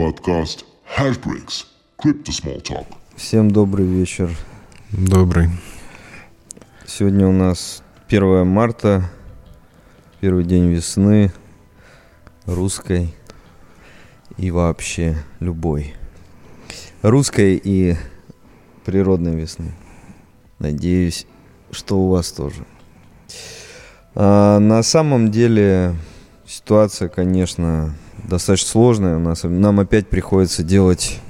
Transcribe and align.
Подкаст 0.00 0.64
Hashbricks. 0.96 1.66
Crypto 2.02 2.30
Small 2.30 2.62
Talk. 2.62 2.86
Всем 3.16 3.50
добрый 3.50 3.84
вечер. 3.84 4.34
Добрый. 4.92 5.50
Сегодня 6.86 7.28
у 7.28 7.32
нас 7.32 7.82
1 8.08 8.46
марта, 8.46 9.10
первый 10.22 10.44
день 10.44 10.70
весны, 10.70 11.30
русской 12.46 13.14
и 14.38 14.50
вообще 14.50 15.18
любой. 15.38 15.94
Русской 17.02 17.60
и 17.62 17.94
природной 18.86 19.34
весны. 19.34 19.74
Надеюсь, 20.58 21.26
что 21.72 21.98
у 21.98 22.08
вас 22.08 22.32
тоже. 22.32 22.64
А, 24.14 24.60
на 24.60 24.82
самом 24.82 25.30
деле 25.30 25.94
ситуация, 26.46 27.10
конечно, 27.10 27.94
достаточно 28.28 28.68
сложная. 28.68 29.16
У 29.16 29.20
нас, 29.20 29.42
нам 29.44 29.80
опять 29.80 30.08
приходится 30.08 30.62
делать 30.62 31.20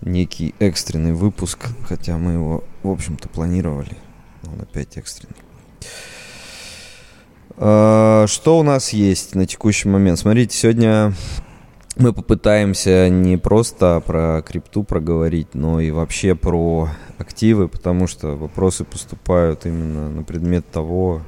некий 0.00 0.54
экстренный 0.58 1.12
выпуск, 1.12 1.68
хотя 1.86 2.16
мы 2.16 2.32
его, 2.32 2.64
в 2.82 2.90
общем-то, 2.90 3.28
планировали. 3.28 3.96
Он 4.44 4.60
опять 4.60 4.96
экстренный. 4.96 5.36
А, 7.56 8.26
что 8.26 8.58
у 8.58 8.62
нас 8.62 8.90
есть 8.90 9.34
на 9.34 9.46
текущий 9.46 9.88
момент? 9.88 10.18
Смотрите, 10.18 10.56
сегодня 10.56 11.12
мы 11.96 12.12
попытаемся 12.12 13.08
не 13.10 13.36
просто 13.36 14.02
про 14.06 14.42
крипту 14.42 14.84
проговорить, 14.84 15.54
но 15.54 15.80
и 15.80 15.90
вообще 15.90 16.34
про 16.34 16.88
активы, 17.18 17.68
потому 17.68 18.06
что 18.06 18.36
вопросы 18.36 18.84
поступают 18.84 19.66
именно 19.66 20.08
на 20.08 20.22
предмет 20.22 20.70
того, 20.70 21.22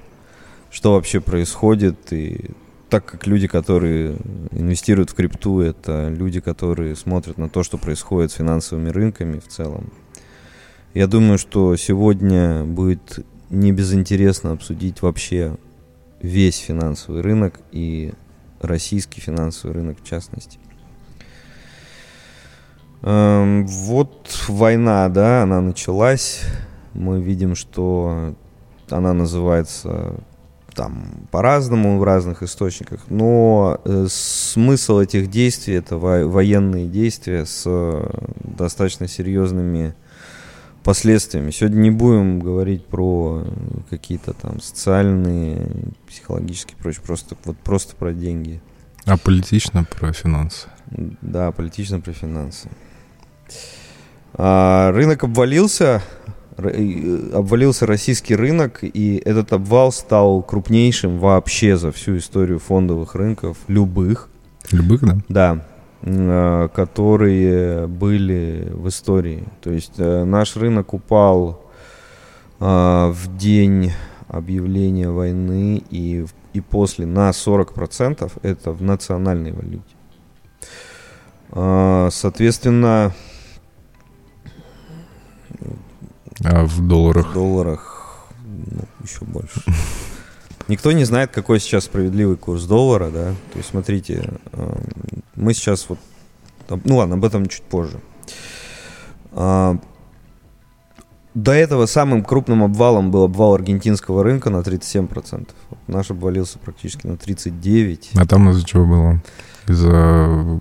что 0.71 0.95
вообще 0.95 1.21
происходит. 1.21 2.13
И 2.13 2.51
так 2.93 3.07
как 3.07 3.27
люди, 3.27 3.47
которые 3.47 4.19
инвестируют 4.51 5.09
в 5.09 5.15
крипту, 5.15 5.61
это 5.61 6.11
люди, 6.11 6.41
которые 6.41 6.95
смотрят 6.95 7.39
на 7.39 7.49
то, 7.49 7.63
что 7.63 7.79
происходит 7.79 8.33
с 8.33 8.35
финансовыми 8.35 8.91
рынками 8.91 9.39
в 9.39 9.49
целом. 9.49 9.91
Я 10.93 11.07
думаю, 11.07 11.39
что 11.39 11.75
сегодня 11.77 12.65
будет 12.65 13.25
не 13.49 13.73
безинтересно 13.73 14.53
обсудить 14.53 15.01
вообще 15.01 15.57
весь 16.21 16.59
финансовый 16.59 17.23
рынок 17.23 17.61
и 17.71 18.13
российский 18.61 19.23
финансовый 19.23 19.73
рынок 19.73 19.97
в 20.03 20.07
частности. 20.07 20.59
Эм, 23.01 23.67
вот 23.67 24.45
война, 24.49 25.09
да, 25.09 25.45
она 25.45 25.63
началась. 25.63 26.43
Мы 26.93 27.23
видим, 27.23 27.55
что 27.55 28.35
она 28.91 29.15
называется 29.15 30.23
там 30.75 31.29
по-разному 31.31 31.99
в 31.99 32.05
разных 32.05 32.43
источниках, 32.43 33.01
но 33.09 33.81
э, 33.85 34.07
смысл 34.09 35.01
этих 35.01 35.31
действий 35.31 35.75
это 35.75 35.99
во- 35.99 36.27
военные 36.27 36.87
действия 36.87 37.47
с 37.47 37.65
э, 37.67 38.11
достаточно 38.43 39.09
серьезными 39.09 39.95
последствиями. 40.83 41.51
Сегодня 41.51 41.77
не 41.77 41.91
будем 41.91 42.41
говорить 42.41 42.87
про 42.87 43.45
какие-то 43.91 44.33
там 44.33 44.61
социальные, 44.61 45.69
психологические, 46.09 46.77
прочее, 46.77 47.03
просто 47.07 47.37
вот 47.45 47.57
просто 47.59 47.95
про 47.97 48.13
деньги. 48.13 48.61
А 49.05 49.17
политично 49.17 49.85
про 49.85 50.13
финансы. 50.13 50.69
Да, 50.91 51.53
политично 51.53 52.01
про 52.01 52.13
финансы. 52.13 52.69
А, 54.35 54.93
рынок 54.93 55.25
обвалился, 55.25 56.03
обвалился 56.57 57.87
российский 57.87 58.35
рынок, 58.35 58.81
и 58.83 59.23
этот 59.25 59.53
обвал 59.53 59.93
стал 59.93 60.43
крупнейшим 60.43 61.19
вообще 61.19 61.77
за 61.77 61.93
всю 61.93 62.19
историю 62.19 62.59
фондовых 62.59 63.15
рынков, 63.15 63.57
любых, 63.69 64.29
Любых, 64.71 65.01
да? 65.03 65.19
да, 65.29 65.67
э, 66.03 66.69
которые 66.75 67.87
были 67.87 68.69
в 68.73 68.89
истории. 68.89 69.45
То 69.61 69.71
есть 69.71 69.95
э, 69.99 70.25
наш 70.25 70.57
рынок 70.57 70.95
упал 70.95 71.65
э, 72.61 72.65
в 72.65 73.37
день 73.37 73.93
объявления 74.29 75.11
войны 75.11 75.83
и, 75.91 76.25
и 76.53 76.61
после 76.61 77.07
на 77.07 77.31
40%, 77.31 78.33
это 78.43 78.73
в 78.73 78.83
национальной 78.83 79.53
валюте. 79.53 79.83
Соответственно, 81.55 83.13
А 86.45 86.65
в 86.65 86.73
в 86.77 86.87
долларах. 86.87 87.33
долларах 87.33 88.29
ну, 88.45 88.83
еще 89.03 89.25
больше. 89.25 89.63
Никто 90.69 90.93
не 90.93 91.05
знает, 91.05 91.31
какой 91.33 91.61
сейчас 91.61 91.85
справедливый 91.85 92.37
курс 92.37 92.65
доллара, 92.65 93.11
да. 93.11 93.35
То 93.53 93.59
есть, 93.59 93.71
смотрите, 93.71 94.31
эм, 94.53 94.81
мы 95.35 95.55
сейчас 95.55 95.89
вот, 95.89 95.99
ну 96.85 96.97
ладно, 96.97 97.17
об 97.17 97.25
этом 97.25 97.47
чуть 97.47 97.63
позже. 97.63 98.01
А, 99.33 99.77
До 101.35 101.53
этого 101.53 101.87
самым 101.87 102.23
крупным 102.23 102.63
обвалом 102.63 103.11
был 103.11 103.25
обвал 103.25 103.55
аргентинского 103.55 104.23
рынка 104.23 104.51
на 104.51 104.59
37%. 104.59 105.49
Вот 105.71 105.79
наш 105.89 106.11
обвалился 106.11 106.59
практически 106.59 107.07
на 107.07 107.15
39%. 107.15 108.11
А 108.15 108.27
там 108.27 108.51
из-за 108.51 108.65
чего 108.65 108.87
было? 108.87 109.23
Из-за 109.67 110.61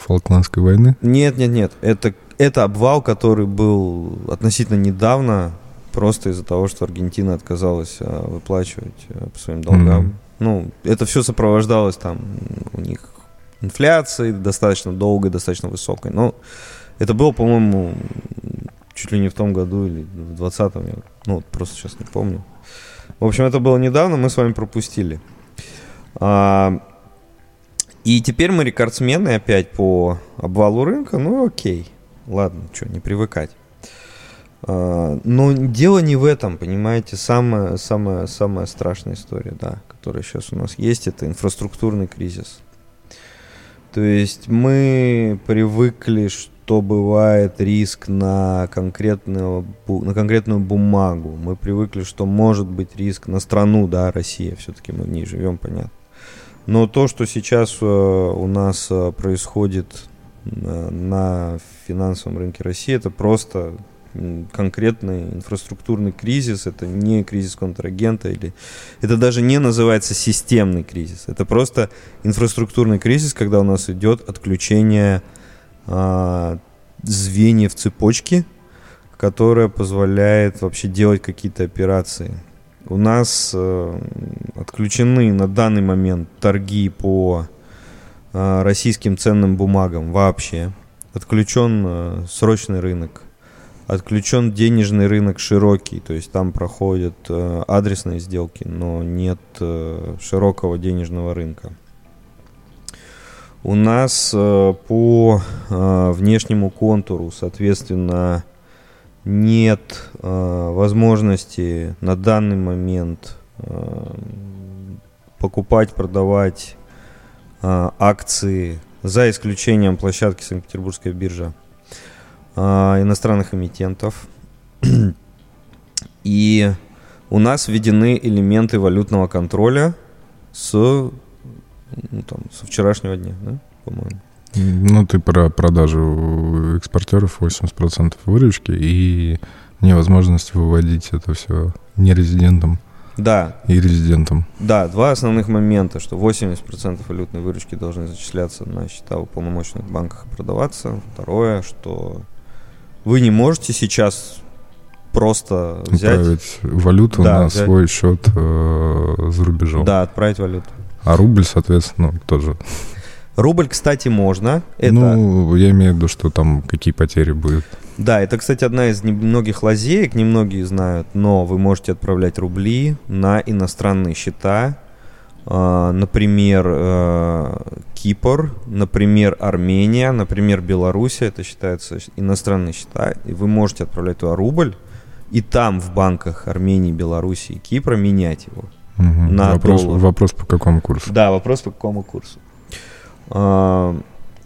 Фолкландской 0.00 0.62
войны? 0.62 0.96
Нет, 1.02 1.36
нет, 1.36 1.50
нет. 1.50 1.72
Это, 1.80 2.14
это 2.42 2.64
обвал, 2.64 3.02
который 3.02 3.46
был 3.46 4.18
относительно 4.28 4.76
недавно, 4.76 5.52
просто 5.92 6.30
из-за 6.30 6.44
того, 6.44 6.66
что 6.68 6.84
Аргентина 6.84 7.34
отказалась 7.34 7.98
а, 8.00 8.26
выплачивать 8.26 9.06
а, 9.10 9.28
по 9.28 9.38
своим 9.38 9.62
долгам. 9.62 9.98
Мгм. 9.98 10.14
Ну, 10.38 10.70
это 10.82 11.06
все 11.06 11.22
сопровождалось 11.22 11.96
там 11.96 12.18
у 12.72 12.80
них 12.80 13.10
инфляцией 13.60 14.32
достаточно 14.32 14.92
долгой, 14.92 15.30
достаточно 15.30 15.68
высокой. 15.68 16.10
Но 16.10 16.34
это 16.98 17.14
было, 17.14 17.30
по-моему, 17.30 17.94
чуть 18.94 19.12
ли 19.12 19.20
не 19.20 19.28
в 19.28 19.34
том 19.34 19.52
году 19.52 19.86
или 19.86 20.02
в 20.02 20.42
20-м. 20.42 20.86
я, 20.86 20.94
Ну, 21.26 21.36
вот 21.36 21.44
просто 21.44 21.76
сейчас 21.76 21.98
не 22.00 22.06
помню. 22.06 22.44
В 23.20 23.26
общем, 23.26 23.44
это 23.44 23.60
было 23.60 23.76
недавно, 23.76 24.16
мы 24.16 24.30
с 24.30 24.36
вами 24.36 24.52
пропустили. 24.52 25.20
А, 26.16 26.80
и 28.02 28.20
теперь 28.20 28.50
мы 28.50 28.64
рекордсмены 28.64 29.36
опять 29.36 29.70
по 29.70 30.18
обвалу 30.38 30.84
рынка. 30.84 31.18
Ну, 31.18 31.46
окей. 31.46 31.91
Ладно, 32.26 32.62
что, 32.72 32.88
не 32.88 33.00
привыкать. 33.00 33.50
А, 34.62 35.18
но 35.24 35.52
дело 35.52 35.98
не 35.98 36.16
в 36.16 36.24
этом, 36.24 36.56
понимаете, 36.56 37.16
самая, 37.16 37.76
самая, 37.76 38.26
самая 38.26 38.66
страшная 38.66 39.14
история, 39.14 39.54
да, 39.60 39.82
которая 39.88 40.22
сейчас 40.22 40.52
у 40.52 40.56
нас 40.56 40.78
есть, 40.78 41.08
это 41.08 41.26
инфраструктурный 41.26 42.06
кризис. 42.06 42.60
То 43.92 44.00
есть 44.00 44.48
мы 44.48 45.38
привыкли, 45.46 46.28
что 46.28 46.80
бывает 46.80 47.60
риск 47.60 48.08
на, 48.08 48.68
конкретную, 48.72 49.66
на 49.86 50.14
конкретную 50.14 50.60
бумагу. 50.60 51.36
Мы 51.36 51.56
привыкли, 51.56 52.02
что 52.02 52.24
может 52.24 52.66
быть 52.66 52.96
риск 52.96 53.26
на 53.26 53.40
страну, 53.40 53.86
да, 53.88 54.10
Россия, 54.10 54.56
все-таки 54.56 54.92
мы 54.92 55.04
в 55.04 55.10
ней 55.10 55.26
живем, 55.26 55.58
понятно. 55.58 55.90
Но 56.66 56.86
то, 56.86 57.08
что 57.08 57.26
сейчас 57.26 57.78
э, 57.80 57.84
у 57.84 58.46
нас 58.46 58.86
э, 58.90 59.12
происходит 59.12 60.08
на 60.44 61.58
финансовом 61.86 62.38
рынке 62.38 62.62
России, 62.62 62.94
это 62.94 63.10
просто 63.10 63.74
конкретный 64.52 65.22
инфраструктурный 65.34 66.12
кризис, 66.12 66.66
это 66.66 66.86
не 66.86 67.24
кризис 67.24 67.56
контрагента, 67.56 68.28
или 68.28 68.52
это 69.00 69.16
даже 69.16 69.40
не 69.40 69.58
называется 69.58 70.14
системный 70.14 70.82
кризис, 70.82 71.24
это 71.28 71.46
просто 71.46 71.88
инфраструктурный 72.22 72.98
кризис, 72.98 73.32
когда 73.32 73.60
у 73.60 73.62
нас 73.62 73.88
идет 73.88 74.28
отключение 74.28 75.22
а, 75.86 76.58
звеньев 77.02 77.74
цепочки, 77.74 78.44
которая 79.16 79.68
позволяет 79.68 80.60
вообще 80.60 80.88
делать 80.88 81.22
какие-то 81.22 81.64
операции. 81.64 82.34
У 82.86 82.96
нас 82.96 83.52
э, 83.54 84.00
отключены 84.56 85.32
на 85.32 85.46
данный 85.46 85.82
момент 85.82 86.28
торги 86.40 86.88
по 86.88 87.46
э, 87.46 87.61
российским 88.32 89.16
ценным 89.16 89.56
бумагам 89.56 90.12
вообще. 90.12 90.72
Отключен 91.14 91.84
э, 91.86 92.24
срочный 92.28 92.80
рынок. 92.80 93.22
Отключен 93.86 94.52
денежный 94.52 95.06
рынок 95.06 95.38
широкий, 95.38 96.00
то 96.00 96.14
есть 96.14 96.32
там 96.32 96.52
проходят 96.52 97.14
э, 97.28 97.62
адресные 97.68 98.20
сделки, 98.20 98.64
но 98.66 99.02
нет 99.02 99.38
э, 99.60 100.16
широкого 100.20 100.78
денежного 100.78 101.34
рынка. 101.34 101.72
У 103.62 103.74
нас 103.74 104.32
э, 104.34 104.74
по 104.88 105.42
э, 105.68 106.10
внешнему 106.12 106.70
контуру, 106.70 107.30
соответственно, 107.30 108.44
нет 109.24 110.10
э, 110.20 110.70
возможности 110.72 111.94
на 112.00 112.16
данный 112.16 112.56
момент 112.56 113.36
э, 113.58 114.14
покупать, 115.38 115.92
продавать 115.92 116.76
э, 116.76 116.81
акции 117.62 118.80
за 119.02 119.30
исключением 119.30 119.96
площадки 119.96 120.42
Санкт-Петербургская 120.42 121.12
биржа 121.12 121.52
э, 122.56 122.60
иностранных 122.60 123.54
эмитентов. 123.54 124.26
И 126.24 126.72
у 127.30 127.38
нас 127.38 127.68
введены 127.68 128.18
элементы 128.22 128.78
валютного 128.78 129.26
контроля 129.26 129.94
с, 130.52 130.72
ну, 130.72 131.12
там, 132.26 132.40
со 132.52 132.66
вчерашнего 132.66 133.16
дня, 133.16 133.34
да, 133.42 133.58
по-моему. 133.84 134.20
Ну, 134.54 135.06
ты 135.06 135.18
про 135.18 135.48
продажу 135.48 136.76
экспортеров 136.76 137.40
80% 137.40 138.16
выручки 138.26 138.72
и 138.72 139.40
невозможность 139.80 140.54
выводить 140.54 141.08
это 141.12 141.32
все 141.32 141.72
нерезидентам 141.96 142.78
Да, 143.18 143.56
и 143.68 143.78
резидентам. 143.80 144.46
да, 144.58 144.88
два 144.88 145.10
основных 145.10 145.48
момента, 145.48 146.00
что 146.00 146.16
80% 146.16 147.00
валютной 147.08 147.40
выручки 147.42 147.74
должны 147.74 148.06
зачисляться 148.06 148.66
на 148.68 148.88
счета 148.88 149.18
в 149.18 149.22
уполномоченных 149.24 149.84
банках 149.90 150.24
и 150.30 150.34
продаваться. 150.36 151.00
Второе, 151.12 151.62
что 151.62 152.22
вы 153.04 153.20
не 153.20 153.30
можете 153.30 153.72
сейчас 153.74 154.36
просто 155.12 155.82
взять, 155.88 156.12
Отправить 156.20 156.58
валюту 156.62 157.22
Да, 157.22 157.40
на 157.40 157.46
взять. 157.48 157.64
свой 157.66 157.86
счет 157.86 158.26
э, 158.34 159.14
за 159.28 159.44
рубежом. 159.44 159.84
да, 159.84 160.02
отправить 160.02 160.38
валюту. 160.38 160.68
А 161.04 161.16
рубль, 161.16 161.44
соответственно, 161.44 162.12
ну, 162.12 162.18
тоже. 162.26 162.56
Рубль, 163.36 163.66
кстати, 163.68 164.08
можно. 164.08 164.62
Это, 164.78 164.92
Ну, 164.94 165.54
я 165.56 165.70
имею 165.70 165.92
в 165.92 165.96
виду, 165.96 166.08
что 166.08 166.30
там 166.30 166.62
какие 166.62 166.92
потери 166.92 167.32
будут. 167.32 167.64
Да, 167.98 168.20
это, 168.20 168.38
кстати, 168.38 168.64
одна 168.64 168.86
из 168.86 169.04
немногих 169.04 169.62
лазеек, 169.62 170.14
немногие 170.14 170.64
знают, 170.64 171.06
но 171.14 171.44
вы 171.44 171.58
можете 171.58 171.92
отправлять 171.92 172.38
рубли 172.38 172.96
на 173.08 173.40
иностранные 173.40 174.14
счета, 174.14 174.78
А, 175.44 175.90
например, 175.90 176.64
э, 176.68 177.56
Кипр, 177.94 178.52
например, 178.66 179.36
Армения, 179.40 180.12
например, 180.12 180.60
Белоруссия, 180.60 181.26
это 181.26 181.42
считается 181.42 181.98
иностранные 182.16 182.72
счета, 182.72 183.14
и 183.24 183.32
вы 183.32 183.48
можете 183.48 183.82
отправлять 183.84 184.18
туда 184.18 184.36
рубль, 184.36 184.76
и 185.32 185.40
там 185.40 185.80
в 185.80 185.92
банках 185.92 186.46
Армении, 186.46 186.92
Белоруссии, 186.92 187.54
Кипра 187.54 187.96
менять 187.96 188.46
его. 188.46 188.64
Мгм. 188.98 189.34
На 189.34 189.54
вопрос, 189.54 189.82
доллар. 189.82 190.00
вопрос 190.00 190.32
по 190.32 190.46
какому 190.46 190.80
курсу? 190.80 191.12
Да, 191.12 191.32
вопрос 191.32 191.62
по 191.62 191.70
какому 191.72 192.04
курсу. 192.04 192.38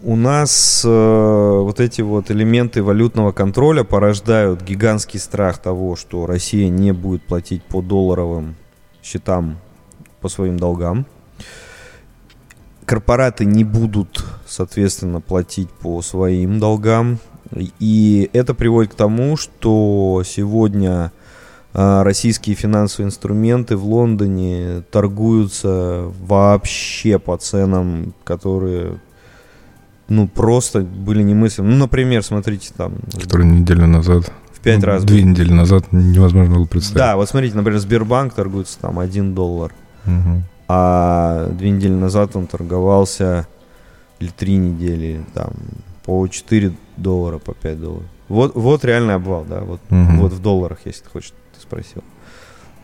У 0.03 0.15
нас 0.15 0.83
э, 0.85 0.89
вот 0.89 1.79
эти 1.79 2.01
вот 2.01 2.29
элементы 2.29 2.83
валютного 2.83 3.31
контроля 3.31 3.83
порождают 3.83 4.61
гигантский 4.61 5.19
страх 5.19 5.57
того, 5.57 5.95
что 5.95 6.27
Россия 6.27 6.69
не 6.69 6.91
будет 6.91 7.23
платить 7.23 7.63
по 7.63 7.81
долларовым 7.81 8.55
счетам 9.01 9.57
по 10.21 10.29
своим 10.29 10.57
долгам. 10.57 11.07
Корпораты 12.85 13.45
не 13.45 13.63
будут, 13.63 14.23
соответственно, 14.45 15.19
платить 15.19 15.69
по 15.71 16.03
своим 16.03 16.59
долгам. 16.59 17.17
И 17.79 18.29
это 18.33 18.53
приводит 18.53 18.91
к 18.91 18.95
тому, 18.95 19.35
что 19.35 20.21
сегодня 20.23 21.11
а, 21.73 22.03
российские 22.03 22.55
финансовые 22.55 23.07
инструменты 23.07 23.75
в 23.77 23.85
Лондоне 23.85 24.83
торгуются 24.91 26.11
вообще 26.19 27.17
по 27.19 27.35
ценам, 27.37 28.13
которые 28.23 28.99
ну 30.09 30.27
просто 30.27 30.81
были 30.81 31.21
немыслимы. 31.23 31.69
Ну, 31.69 31.77
например, 31.77 32.23
смотрите, 32.23 32.71
там 32.75 32.95
Который 33.19 33.45
неделю 33.45 33.87
назад, 33.87 34.31
в 34.53 34.59
пять 34.59 34.79
ну, 34.79 34.85
раз. 34.85 35.03
две 35.03 35.21
был. 35.23 35.29
недели 35.29 35.51
назад 35.53 35.91
невозможно 35.91 36.55
было 36.55 36.65
представить. 36.65 36.97
Да, 36.97 37.15
вот 37.15 37.29
смотрите, 37.29 37.55
например, 37.55 37.79
Сбербанк 37.79 38.33
торгуется 38.33 38.77
там 38.79 38.99
1 38.99 39.33
доллар, 39.35 39.73
Мгм. 40.05 40.43
а 40.67 41.49
две 41.51 41.69
недели 41.71 41.93
назад 41.93 42.35
он 42.35 42.47
торговался 42.47 43.47
или 44.19 44.29
три 44.29 44.55
недели 44.57 45.23
там 45.33 45.51
по 46.05 46.27
4 46.27 46.73
доллара, 46.97 47.37
по 47.39 47.53
5 47.53 47.79
долларов. 47.81 48.05
Вот, 48.29 48.55
вот 48.55 48.83
реальный 48.85 49.15
обвал, 49.15 49.45
да, 49.47 49.61
вот, 49.61 49.79
Мгм. 49.89 50.19
вот 50.19 50.33
в 50.33 50.41
долларах, 50.41 50.79
если 50.85 51.03
ты 51.03 51.09
хочешь, 51.09 51.33
ты 51.55 51.61
спросил. 51.61 52.03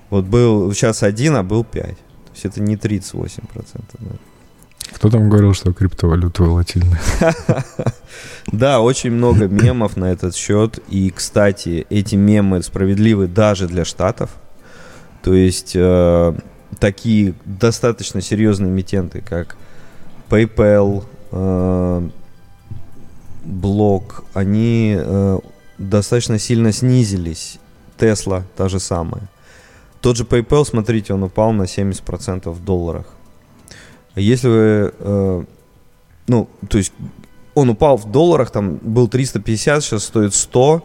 Вот 0.10 0.26
был 0.26 0.72
сейчас 0.74 1.04
один, 1.04 1.36
а 1.36 1.44
был 1.44 1.64
5. 1.64 1.98
То 1.98 2.31
есть 2.34 2.46
это 2.46 2.62
не 2.62 2.76
38%. 2.76 3.96
Да. 4.00 4.12
Кто 4.91 5.09
там 5.09 5.30
говорил, 5.30 5.53
что 5.53 5.74
криптовалюта 5.74 6.44
волатильная? 6.44 7.01
Да, 8.51 8.81
очень 8.81 9.12
много 9.12 9.47
мемов 9.47 9.97
на 9.97 10.12
этот 10.12 10.35
счет. 10.35 10.80
И, 10.89 11.09
кстати, 11.09 11.88
эти 11.89 12.15
мемы 12.15 12.62
справедливы 12.62 13.27
даже 13.27 13.68
для 13.68 13.85
штатов. 13.85 14.30
То 15.24 15.33
есть 15.33 15.71
э, 15.75 16.33
такие 16.80 17.33
достаточно 17.45 18.21
серьезные 18.21 18.69
эмитенты, 18.69 19.21
как 19.21 19.56
PayPal, 20.30 21.06
э, 21.31 22.09
Block, 23.45 24.24
они 24.33 24.95
э, 24.97 25.39
достаточно 25.77 26.38
сильно 26.39 26.71
снизились. 26.71 27.59
Tesla 27.97 28.44
та 28.56 28.69
же 28.69 28.80
самая. 28.80 29.30
Тот 30.01 30.18
же 30.18 30.24
PayPal, 30.24 30.65
смотрите, 30.65 31.13
он 31.13 31.24
упал 31.24 31.53
на 31.53 31.63
70% 31.63 32.50
в 32.50 32.63
долларах. 32.63 33.06
Если 34.15 34.48
вы, 34.48 34.94
э, 35.00 35.44
ну, 36.27 36.48
то 36.69 36.77
есть 36.77 36.94
он 37.56 37.69
упал 37.69 37.98
в 37.98 38.12
долларах, 38.12 38.51
там 38.51 38.77
был 38.81 39.07
350, 39.07 39.83
сейчас 39.83 40.04
стоит 40.06 40.33
100. 40.33 40.81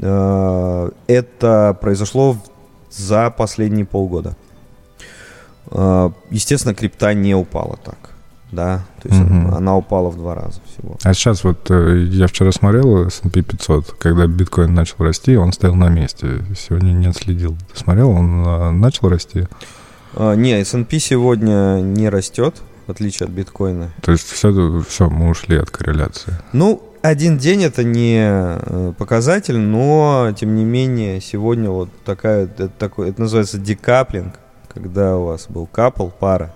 Э, 0.00 0.90
Это 1.06 1.76
произошло 1.80 2.36
за 2.90 3.30
последние 3.30 3.84
полгода. 3.86 4.36
Э, 5.70 6.10
Естественно, 6.30 6.74
крипта 6.74 7.14
не 7.14 7.34
упала 7.34 7.78
так, 7.84 8.10
да, 8.50 8.84
то 9.02 9.08
есть 9.08 9.20
Мгм. 9.20 9.54
она 9.54 9.76
упала 9.76 10.10
в 10.10 10.16
два 10.16 10.34
раза 10.34 10.60
всего. 10.66 10.96
А 11.02 11.14
сейчас 11.14 11.44
вот 11.44 11.70
э, 11.70 12.04
я 12.10 12.26
вчера 12.26 12.52
смотрел 12.52 13.06
S&P 13.06 13.42
500, 13.42 13.92
когда 13.92 14.26
биткоин 14.26 14.74
начал 14.74 14.96
расти, 14.98 15.36
он 15.36 15.52
стоял 15.52 15.74
на 15.74 15.88
месте. 15.88 16.44
Сегодня 16.58 16.92
не 16.92 17.06
отследил. 17.06 17.56
Ты 17.72 17.78
смотрел, 17.78 18.10
он 18.10 18.44
э, 18.46 18.70
начал 18.72 19.08
расти? 19.08 19.46
А, 20.14 20.34
Не, 20.34 20.60
S&P 20.60 20.98
сегодня 20.98 21.80
не 21.80 22.08
растет, 22.08 22.62
в 22.86 22.90
отличие 22.90 23.26
от 23.26 23.32
биткоина. 23.32 23.90
То 24.02 24.12
есть 24.12 24.28
все, 24.30 24.82
все, 24.88 25.08
мы 25.08 25.30
ушли 25.30 25.56
от 25.56 25.70
корреляции. 25.70 26.34
Ну, 26.52 26.82
один 27.02 27.38
день 27.38 27.64
это 27.64 27.82
не 27.84 28.18
э, 28.24 28.92
показатель, 28.96 29.58
но 29.58 30.32
тем 30.38 30.54
не 30.54 30.64
менее 30.64 31.20
сегодня 31.20 31.70
вот 31.70 31.88
такая, 32.04 32.44
это, 32.44 32.68
такой, 32.68 33.10
это 33.10 33.22
называется 33.22 33.58
декаплинг, 33.58 34.34
когда 34.72 35.16
у 35.16 35.26
вас 35.26 35.46
был 35.48 35.66
капл, 35.66 36.08
пара, 36.08 36.52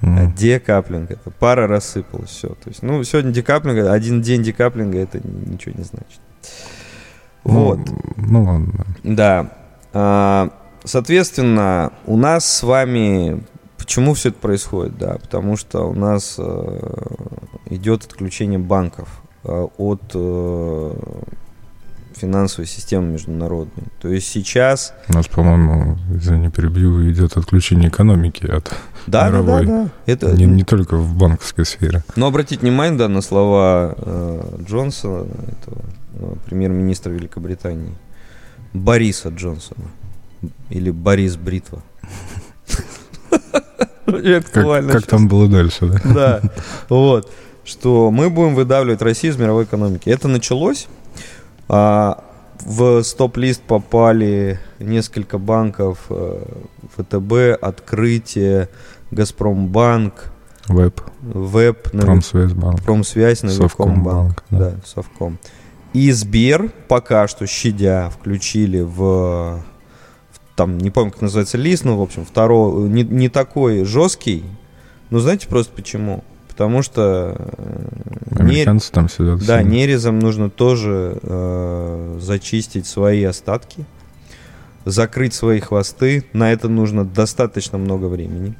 а 0.00 0.06
Мгм. 0.06 0.32
декаплинг 0.34 1.10
это 1.10 1.30
пара 1.30 1.66
рассыпалась, 1.66 2.30
все. 2.30 2.48
То 2.48 2.68
есть, 2.68 2.82
ну, 2.82 3.02
сегодня 3.04 3.30
декаплинг, 3.32 3.86
один 3.90 4.22
день 4.22 4.42
декаплинга 4.42 4.98
это 4.98 5.20
ничего 5.22 5.74
не 5.76 5.84
значит. 5.84 6.20
Ну, 7.44 7.52
Вот. 7.64 7.78
Ну, 8.16 8.44
ладно. 8.44 8.86
Да. 9.02 9.50
А, 9.92 10.50
Соответственно, 10.84 11.92
у 12.06 12.16
нас 12.16 12.44
с 12.44 12.62
вами... 12.62 13.42
Почему 13.78 14.14
все 14.14 14.30
это 14.30 14.38
происходит? 14.38 14.96
Да, 14.96 15.16
потому 15.20 15.56
что 15.56 15.82
у 15.82 15.94
нас 15.94 16.36
э, 16.38 17.06
идет 17.66 18.04
отключение 18.04 18.58
банков 18.58 19.08
э, 19.44 19.66
от 19.76 20.02
э, 20.14 20.94
финансовой 22.16 22.66
системы 22.66 23.12
международной. 23.12 23.84
То 24.00 24.08
есть 24.08 24.28
сейчас... 24.28 24.94
У 25.08 25.14
нас, 25.14 25.26
по-моему, 25.26 25.98
извини, 26.14 26.50
перебью, 26.50 27.10
идет 27.10 27.36
отключение 27.36 27.88
экономики 27.88 28.46
от 28.46 28.72
Да, 29.06 29.30
да, 29.30 29.30
да, 29.30 29.30
Мировой. 29.30 29.66
да. 29.66 29.88
Это, 30.06 30.32
не, 30.32 30.46
не 30.46 30.64
только 30.64 30.96
в 30.96 31.14
банковской 31.16 31.66
сфере. 31.66 32.04
Но 32.16 32.26
обратите 32.26 32.62
внимание, 32.62 32.98
да, 32.98 33.08
на 33.08 33.20
слова 33.20 33.94
э, 33.96 34.58
Джонсона, 34.66 35.26
этого, 35.48 35.82
премьер-министра 36.46 37.10
Великобритании, 37.10 37.94
Бориса 38.72 39.28
Джонсона. 39.28 39.84
Или 40.70 40.90
Борис 40.90 41.36
Бритва. 41.36 41.82
Как, 44.06 44.44
актуально 44.56 44.92
как 44.92 45.06
там 45.06 45.28
было 45.28 45.48
дальше, 45.48 45.86
да? 45.86 46.00
Да, 46.14 46.40
вот. 46.88 47.30
Что 47.64 48.10
мы 48.10 48.28
будем 48.28 48.54
выдавливать 48.54 49.00
Россию 49.00 49.32
из 49.32 49.38
мировой 49.38 49.64
экономики. 49.64 50.10
Это 50.10 50.28
началось. 50.28 50.86
а, 51.68 52.22
в 52.60 53.02
стоп-лист 53.02 53.62
попали 53.62 54.60
несколько 54.78 55.38
банков. 55.38 56.04
э, 56.10 56.42
ВТБ, 56.96 57.62
Открытие, 57.62 58.68
Газпромбанк, 59.10 60.30
Веб, 60.68 61.00
Веб, 61.20 61.90
Промсвязьбанк. 61.90 62.82
Промсвязь. 62.82 63.40
Совкомбанк, 63.40 64.44
да. 64.50 64.58
Да, 64.58 64.74
Совком. 64.86 65.38
И 65.92 66.10
Сбер 66.10 66.70
пока 66.88 67.28
что, 67.28 67.46
щадя, 67.46 68.10
включили 68.10 68.80
в 68.80 69.62
там, 70.56 70.78
не 70.78 70.90
помню, 70.90 71.10
как 71.12 71.22
называется 71.22 71.58
лист, 71.58 71.84
но, 71.84 71.96
в 71.96 72.02
общем, 72.02 72.24
второй, 72.24 72.88
не, 72.88 73.02
не 73.02 73.28
такой 73.28 73.84
жесткий. 73.84 74.44
Ну, 75.10 75.18
знаете 75.18 75.48
просто 75.48 75.72
почему? 75.74 76.22
Потому 76.48 76.82
что 76.82 77.36
э, 77.36 78.34
не, 78.36 78.40
Американцы 78.40 78.92
там 78.92 79.08
сидят. 79.08 79.44
да, 79.44 79.58
все. 79.58 79.68
нерезом 79.68 80.20
нужно 80.20 80.50
тоже 80.50 81.18
э, 81.20 82.18
зачистить 82.20 82.86
свои 82.86 83.24
остатки, 83.24 83.84
закрыть 84.84 85.34
свои 85.34 85.58
хвосты. 85.58 86.24
На 86.32 86.52
это 86.52 86.68
нужно 86.68 87.04
достаточно 87.04 87.76
много 87.76 88.06
времени. 88.06 88.54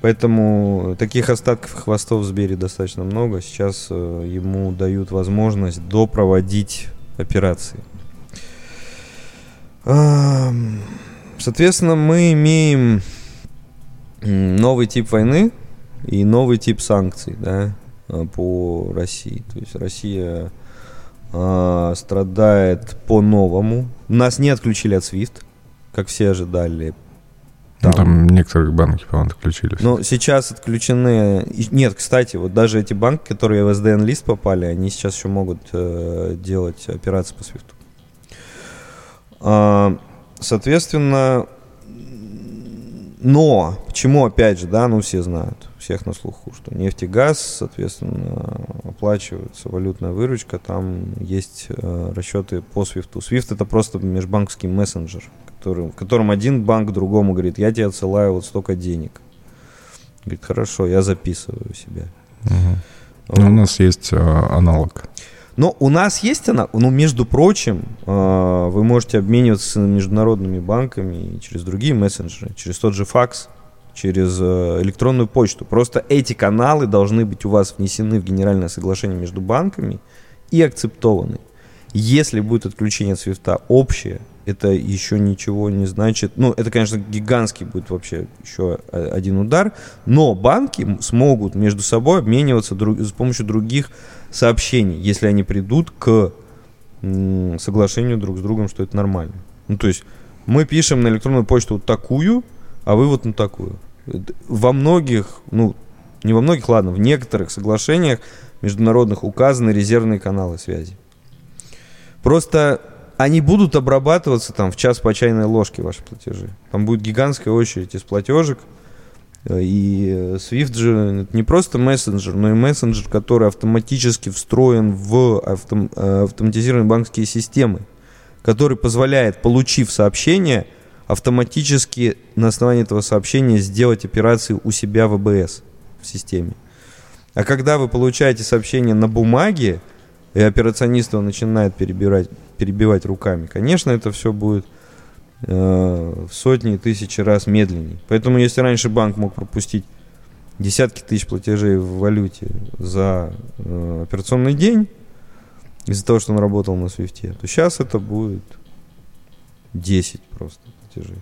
Поэтому 0.00 0.96
таких 0.98 1.30
остатков 1.30 1.72
и 1.76 1.80
хвостов 1.82 2.22
в 2.22 2.24
Сбере 2.24 2.56
достаточно 2.56 3.04
много. 3.04 3.40
Сейчас 3.40 3.86
э, 3.88 4.24
ему 4.28 4.72
дают 4.72 5.12
возможность 5.12 5.86
допроводить 5.88 6.88
операции. 7.18 7.78
Соответственно, 11.42 11.96
мы 11.96 12.32
имеем 12.32 13.02
новый 14.22 14.86
тип 14.86 15.10
войны 15.10 15.50
и 16.06 16.24
новый 16.24 16.58
тип 16.58 16.80
санкций. 16.80 17.36
Да? 17.38 17.74
э, 18.12 18.26
по 18.32 18.92
России. 18.94 19.42
То 19.52 19.58
есть 19.58 19.74
Россия 19.74 20.52
э, 21.32 21.92
страдает 21.96 22.96
по-новому. 23.06 23.88
Нас 24.08 24.38
не 24.38 24.50
отключили 24.50 24.94
от 24.94 25.02
SWIFT, 25.02 25.42
как 25.92 26.06
все 26.08 26.30
ожидали. 26.30 26.94
Там, 27.80 27.90
ну, 27.90 27.96
там 27.96 28.26
некоторые 28.28 28.70
банки, 28.70 29.04
по-моему, 29.10 29.30
отключились. 29.30 29.80
Но 29.80 30.02
сейчас 30.02 30.52
отключены... 30.52 31.44
Нет, 31.72 31.94
кстати, 31.94 32.36
вот 32.36 32.54
даже 32.54 32.78
эти 32.78 32.94
банки, 32.94 33.26
которые 33.26 33.64
в 33.64 33.70
SDN-лист 33.70 34.24
попали, 34.24 34.66
они 34.66 34.88
сейчас 34.88 35.16
еще 35.16 35.26
могут 35.26 35.58
э, 35.72 36.36
делать 36.38 36.88
операции 36.88 37.34
по 37.34 37.42
SWIFT. 37.42 37.64
Соответственно, 40.42 41.46
но 43.22 43.78
почему, 43.86 44.26
опять 44.26 44.58
же, 44.58 44.66
да, 44.66 44.88
ну 44.88 45.00
все 45.00 45.22
знают, 45.22 45.68
всех 45.78 46.06
на 46.06 46.12
слуху, 46.12 46.52
что 46.56 46.76
нефть 46.76 47.04
и 47.04 47.06
газ, 47.06 47.38
соответственно, 47.58 48.66
оплачивается 48.84 49.68
валютная 49.68 50.10
выручка, 50.10 50.58
там 50.58 51.04
есть 51.20 51.66
э, 51.68 52.12
расчеты 52.14 52.62
по 52.62 52.82
SWIFT. 52.82 53.12
SWIFT 53.14 53.54
это 53.54 53.64
просто 53.64 53.98
межбанковский 53.98 54.68
мессенджер, 54.68 55.22
который, 55.46 55.86
в 55.86 55.92
котором 55.92 56.32
один 56.32 56.64
банк 56.64 56.92
другому 56.92 57.32
говорит, 57.32 57.58
я 57.58 57.70
тебе 57.72 57.86
отсылаю 57.86 58.32
вот 58.32 58.44
столько 58.44 58.74
денег. 58.74 59.20
Говорит, 60.24 60.44
хорошо, 60.44 60.86
я 60.86 61.02
записываю 61.02 61.74
себя. 61.74 62.06
Угу. 62.44 62.76
Вот. 63.28 63.38
у 63.38 63.50
нас 63.50 63.78
есть 63.78 64.12
э, 64.12 64.16
аналог. 64.16 65.04
Но 65.56 65.76
у 65.80 65.90
нас 65.90 66.20
есть 66.20 66.48
она, 66.48 66.68
ну, 66.72 66.90
между 66.90 67.26
прочим, 67.26 67.84
э, 68.06 68.68
вы 68.70 68.84
можете 68.84 69.18
обмениваться 69.18 69.68
с 69.68 69.76
международными 69.76 70.58
банками 70.58 71.38
через 71.38 71.62
другие 71.62 71.94
мессенджеры, 71.94 72.52
через 72.56 72.78
тот 72.78 72.94
же 72.94 73.04
факс, 73.04 73.48
через 73.94 74.38
э, 74.40 74.80
электронную 74.82 75.26
почту. 75.26 75.66
Просто 75.66 76.04
эти 76.08 76.32
каналы 76.32 76.86
должны 76.86 77.26
быть 77.26 77.44
у 77.44 77.50
вас 77.50 77.74
внесены 77.76 78.18
в 78.18 78.24
генеральное 78.24 78.68
соглашение 78.68 79.18
между 79.18 79.42
банками 79.42 80.00
и 80.50 80.62
акцептованы. 80.62 81.38
Если 81.92 82.40
будет 82.40 82.64
отключение 82.64 83.16
свифта 83.16 83.60
общее, 83.68 84.22
это 84.46 84.68
еще 84.68 85.18
ничего 85.18 85.68
не 85.68 85.84
значит. 85.84 86.32
Ну, 86.36 86.52
это, 86.52 86.70
конечно, 86.70 86.96
гигантский 86.96 87.66
будет 87.66 87.90
вообще 87.90 88.26
еще 88.42 88.78
один 88.90 89.38
удар, 89.38 89.72
но 90.06 90.34
банки 90.34 90.96
смогут 91.00 91.54
между 91.54 91.82
собой 91.82 92.20
обмениваться 92.20 92.74
друг, 92.74 92.98
с 92.98 93.12
помощью 93.12 93.44
других 93.44 93.90
сообщений, 94.32 94.98
если 94.98 95.26
они 95.26 95.44
придут 95.44 95.92
к 95.96 96.32
соглашению 97.00 98.18
друг 98.18 98.38
с 98.38 98.40
другом, 98.40 98.68
что 98.68 98.82
это 98.82 98.96
нормально. 98.96 99.34
Ну, 99.68 99.76
то 99.76 99.88
есть 99.88 100.04
мы 100.46 100.64
пишем 100.64 101.02
на 101.02 101.08
электронную 101.08 101.44
почту 101.44 101.74
вот 101.74 101.84
такую, 101.84 102.44
а 102.84 102.94
вы 102.94 103.06
вот 103.06 103.24
на 103.24 103.32
такую. 103.32 103.76
Во 104.48 104.72
многих, 104.72 105.40
ну, 105.50 105.76
не 106.22 106.32
во 106.32 106.40
многих, 106.40 106.68
ладно, 106.68 106.90
в 106.90 106.98
некоторых 106.98 107.50
соглашениях 107.50 108.20
международных 108.60 109.24
указаны 109.24 109.70
резервные 109.70 110.20
каналы 110.20 110.58
связи. 110.58 110.96
Просто 112.22 112.80
они 113.16 113.40
будут 113.40 113.76
обрабатываться 113.76 114.52
там 114.52 114.70
в 114.70 114.76
час 114.76 114.98
по 114.98 115.12
чайной 115.14 115.44
ложке 115.44 115.82
ваши 115.82 116.02
платежи. 116.02 116.50
Там 116.70 116.86
будет 116.86 117.02
гигантская 117.02 117.52
очередь 117.52 117.94
из 117.94 118.02
платежек, 118.02 118.58
и 119.48 120.36
Swift 120.36 120.74
же 120.74 121.26
не 121.32 121.42
просто 121.42 121.78
мессенджер, 121.78 122.34
но 122.34 122.50
и 122.50 122.54
мессенджер, 122.54 123.08
который 123.08 123.48
автоматически 123.48 124.28
встроен 124.28 124.92
в 124.92 125.42
автом, 125.44 125.90
э, 125.96 126.24
автоматизированные 126.24 126.88
банковские 126.88 127.26
системы, 127.26 127.80
который 128.42 128.76
позволяет, 128.76 129.42
получив 129.42 129.90
сообщение, 129.90 130.66
автоматически 131.08 132.16
на 132.36 132.48
основании 132.48 132.84
этого 132.84 133.00
сообщения 133.00 133.58
сделать 133.58 134.04
операции 134.04 134.58
у 134.62 134.70
себя 134.70 135.08
в 135.08 135.14
АБС 135.14 135.62
в 136.00 136.06
системе. 136.06 136.52
А 137.34 137.44
когда 137.44 137.78
вы 137.78 137.88
получаете 137.88 138.44
сообщение 138.44 138.94
на 138.94 139.08
бумаге, 139.08 139.80
и 140.34 140.40
операционист 140.40 141.12
его 141.12 141.22
начинает 141.22 141.74
перебирать, 141.74 142.28
перебивать 142.58 143.04
руками, 143.04 143.46
конечно, 143.46 143.90
это 143.90 144.12
все 144.12 144.32
будет 144.32 144.64
в 145.42 146.28
сотни 146.30 146.74
и 146.74 146.78
тысячи 146.78 147.20
раз 147.20 147.46
медленнее. 147.46 147.98
Поэтому 148.08 148.38
если 148.38 148.60
раньше 148.60 148.88
банк 148.88 149.16
мог 149.16 149.34
пропустить 149.34 149.84
десятки 150.58 151.00
тысяч 151.00 151.26
платежей 151.26 151.76
в 151.76 151.98
валюте 151.98 152.48
за 152.78 153.32
э, 153.58 154.02
операционный 154.04 154.54
день, 154.54 154.88
из-за 155.86 156.04
того, 156.04 156.20
что 156.20 156.32
он 156.32 156.38
работал 156.38 156.76
на 156.76 156.88
свифте, 156.88 157.34
то 157.40 157.46
сейчас 157.46 157.80
это 157.80 157.98
будет 157.98 158.44
10 159.74 160.20
просто 160.22 160.60
платежей, 160.80 161.18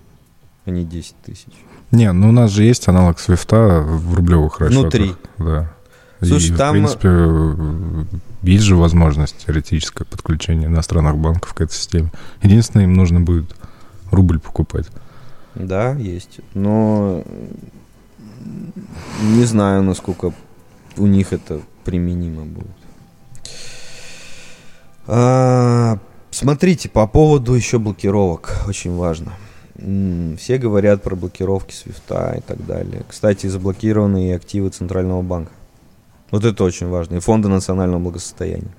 а 0.66 0.70
не 0.70 0.84
10 0.84 1.14
тысяч. 1.24 1.52
Не, 1.90 2.12
ну 2.12 2.28
у 2.28 2.32
нас 2.32 2.50
же 2.50 2.64
есть 2.64 2.86
аналог 2.88 3.18
свифта 3.18 3.80
в 3.80 4.14
рублевых 4.14 4.60
расчетах. 4.60 4.80
Внутри. 4.80 5.14
Да. 5.38 5.72
Слушай, 6.20 6.50
и, 6.50 6.56
там... 6.56 6.68
в 6.68 6.72
принципе, 6.72 8.08
есть 8.42 8.64
же 8.64 8.76
возможность 8.76 9.46
теоретическое 9.46 10.04
подключение 10.04 10.68
иностранных 10.68 11.16
банков 11.16 11.54
к 11.54 11.60
этой 11.62 11.72
системе. 11.72 12.12
Единственное, 12.42 12.84
им 12.84 12.92
нужно 12.92 13.20
будет 13.20 13.56
рубль 14.10 14.38
покупать. 14.38 14.86
Да, 15.54 15.92
есть. 15.92 16.40
Но 16.54 17.22
не 19.22 19.44
знаю, 19.44 19.82
насколько 19.82 20.32
у 20.96 21.06
них 21.06 21.32
это 21.32 21.60
применимо 21.84 22.44
будет. 22.44 22.66
А, 25.06 25.98
смотрите, 26.30 26.88
по 26.88 27.06
поводу 27.06 27.54
еще 27.54 27.78
блокировок, 27.78 28.64
очень 28.66 28.94
важно. 28.94 29.32
Все 30.38 30.58
говорят 30.58 31.02
про 31.02 31.16
блокировки 31.16 31.72
свифта 31.72 32.34
и 32.38 32.40
так 32.42 32.64
далее. 32.66 33.02
Кстати, 33.08 33.46
заблокированы 33.46 34.28
и 34.28 34.32
активы 34.32 34.68
Центрального 34.68 35.22
банка. 35.22 35.52
Вот 36.30 36.44
это 36.44 36.62
очень 36.64 36.88
важно. 36.88 37.16
И 37.16 37.20
фонды 37.20 37.48
национального 37.48 37.98
благосостояния. 37.98 38.70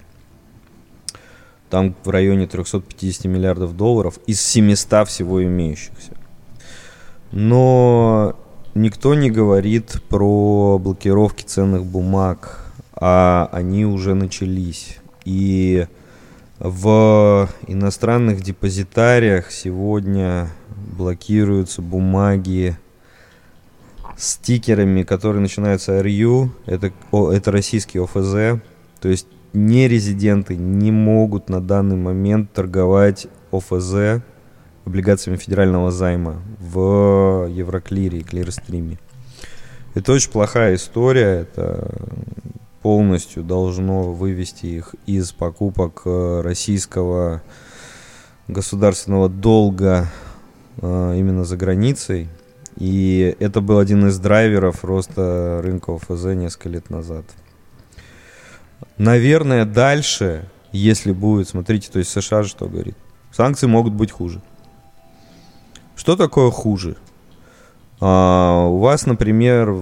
Там 1.72 1.96
в 2.04 2.10
районе 2.10 2.48
350 2.48 3.26
миллиардов 3.26 3.78
долларов 3.78 4.20
из 4.28 4.42
700 4.42 5.08
всего 5.08 5.42
имеющихся. 5.42 6.18
Но 7.32 8.36
никто 8.76 9.16
не 9.16 9.32
говорит 9.32 10.04
про 10.10 10.78
блокировки 10.78 11.44
ценных 11.44 11.86
бумаг, 11.86 12.74
а 12.94 13.50
они 13.54 13.86
уже 13.86 14.16
начались. 14.16 14.98
И 15.24 15.88
в 16.60 17.50
иностранных 17.68 18.42
депозитариях 18.42 19.50
сегодня 19.50 20.50
блокируются 20.98 21.82
бумаги 21.82 22.78
с 24.18 24.34
стикерами, 24.34 25.04
которые 25.04 25.42
начинаются 25.42 26.02
RU, 26.02 26.50
это, 26.66 26.92
это 27.14 27.52
российский 27.52 28.00
ОФЗ, 28.00 28.62
то 29.00 29.08
есть 29.08 29.28
нерезиденты 29.54 30.56
не 30.56 30.92
могут 30.92 31.50
на 31.50 31.62
данный 31.62 31.98
момент 31.98 32.52
торговать 32.54 33.28
ОФЗ 33.52 34.22
облигациями 34.86 35.38
федерального 35.38 35.92
займа 35.92 36.42
в 36.60 37.48
Евроклире 37.50 38.20
и 38.20 38.24
Клирстриме. 38.24 38.98
Это 39.94 40.14
очень 40.14 40.32
плохая 40.32 40.76
история, 40.76 41.42
это 41.42 41.92
полностью 42.82 43.44
должно 43.44 44.12
вывести 44.12 44.66
их 44.66 44.96
из 45.06 45.32
покупок 45.34 46.02
э, 46.06 46.42
российского 46.42 47.44
государственного 48.48 49.30
долга 49.30 50.08
э, 50.78 51.16
именно 51.18 51.44
за 51.44 51.58
границей. 51.58 52.30
И 52.78 53.36
это 53.40 53.62
был 53.62 53.78
один 53.80 54.08
из 54.08 54.18
драйверов 54.18 54.84
роста 54.84 55.60
рынка 55.62 55.96
ОФЗ 55.96 56.26
несколько 56.36 56.70
лет 56.70 56.90
назад. 56.90 57.26
Наверное, 58.98 59.66
дальше, 59.66 60.50
если 60.72 61.12
будет, 61.12 61.50
смотрите, 61.50 61.92
то 61.92 62.00
есть 62.00 62.12
США 62.12 62.44
что 62.44 62.68
говорит, 62.68 62.96
санкции 63.32 63.68
могут 63.68 63.94
быть 63.94 64.12
хуже. 64.12 64.42
Что 65.96 66.16
такое 66.16 66.52
хуже? 66.52 66.98
А, 68.00 68.66
у 68.66 68.80
вас, 68.80 69.06
например, 69.06 69.76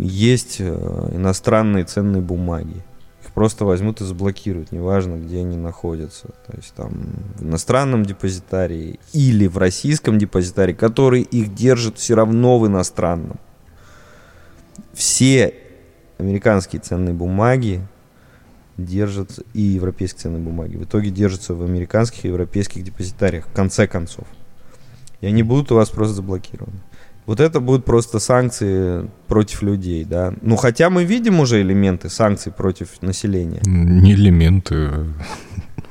есть 0.00 0.56
э, 0.58 1.08
иностранные 1.12 1.84
ценные 1.84 2.20
бумаги. 2.20 2.82
Их 3.22 3.32
просто 3.32 3.64
возьмут 3.64 4.00
и 4.00 4.04
заблокируют, 4.04 4.72
неважно, 4.72 5.14
где 5.14 5.38
они 5.38 5.56
находятся. 5.56 6.28
То 6.46 6.56
есть 6.56 6.74
там 6.74 6.90
в 7.36 7.44
иностранном 7.44 8.04
депозитарии 8.04 8.98
или 9.12 9.46
в 9.46 9.58
российском 9.58 10.18
депозитарии, 10.18 10.72
который 10.72 11.22
их 11.22 11.54
держит 11.54 11.98
все 11.98 12.16
равно 12.16 12.58
в 12.58 12.66
иностранном. 12.66 13.38
Все 14.92 15.54
американские 16.18 16.82
ценные 16.82 17.14
бумаги 17.14 17.86
держатся 18.84 19.42
и 19.54 19.62
европейские 19.62 20.22
ценные 20.22 20.40
бумаги. 20.40 20.76
В 20.76 20.84
итоге 20.84 21.10
держатся 21.10 21.54
в 21.54 21.62
американских 21.62 22.24
и 22.24 22.28
европейских 22.28 22.82
депозитариях, 22.82 23.46
в 23.46 23.52
конце 23.52 23.86
концов. 23.86 24.26
И 25.20 25.26
они 25.26 25.42
будут 25.42 25.72
у 25.72 25.76
вас 25.76 25.90
просто 25.90 26.14
заблокированы. 26.14 26.80
Вот 27.26 27.38
это 27.38 27.60
будут 27.60 27.84
просто 27.84 28.18
санкции 28.18 29.08
против 29.28 29.62
людей, 29.62 30.04
да. 30.04 30.34
Ну, 30.42 30.56
хотя 30.56 30.90
мы 30.90 31.04
видим 31.04 31.38
уже 31.40 31.60
элементы 31.60 32.08
санкций 32.08 32.50
против 32.50 33.00
населения. 33.02 33.60
Не 33.64 34.14
элементы. 34.14 34.90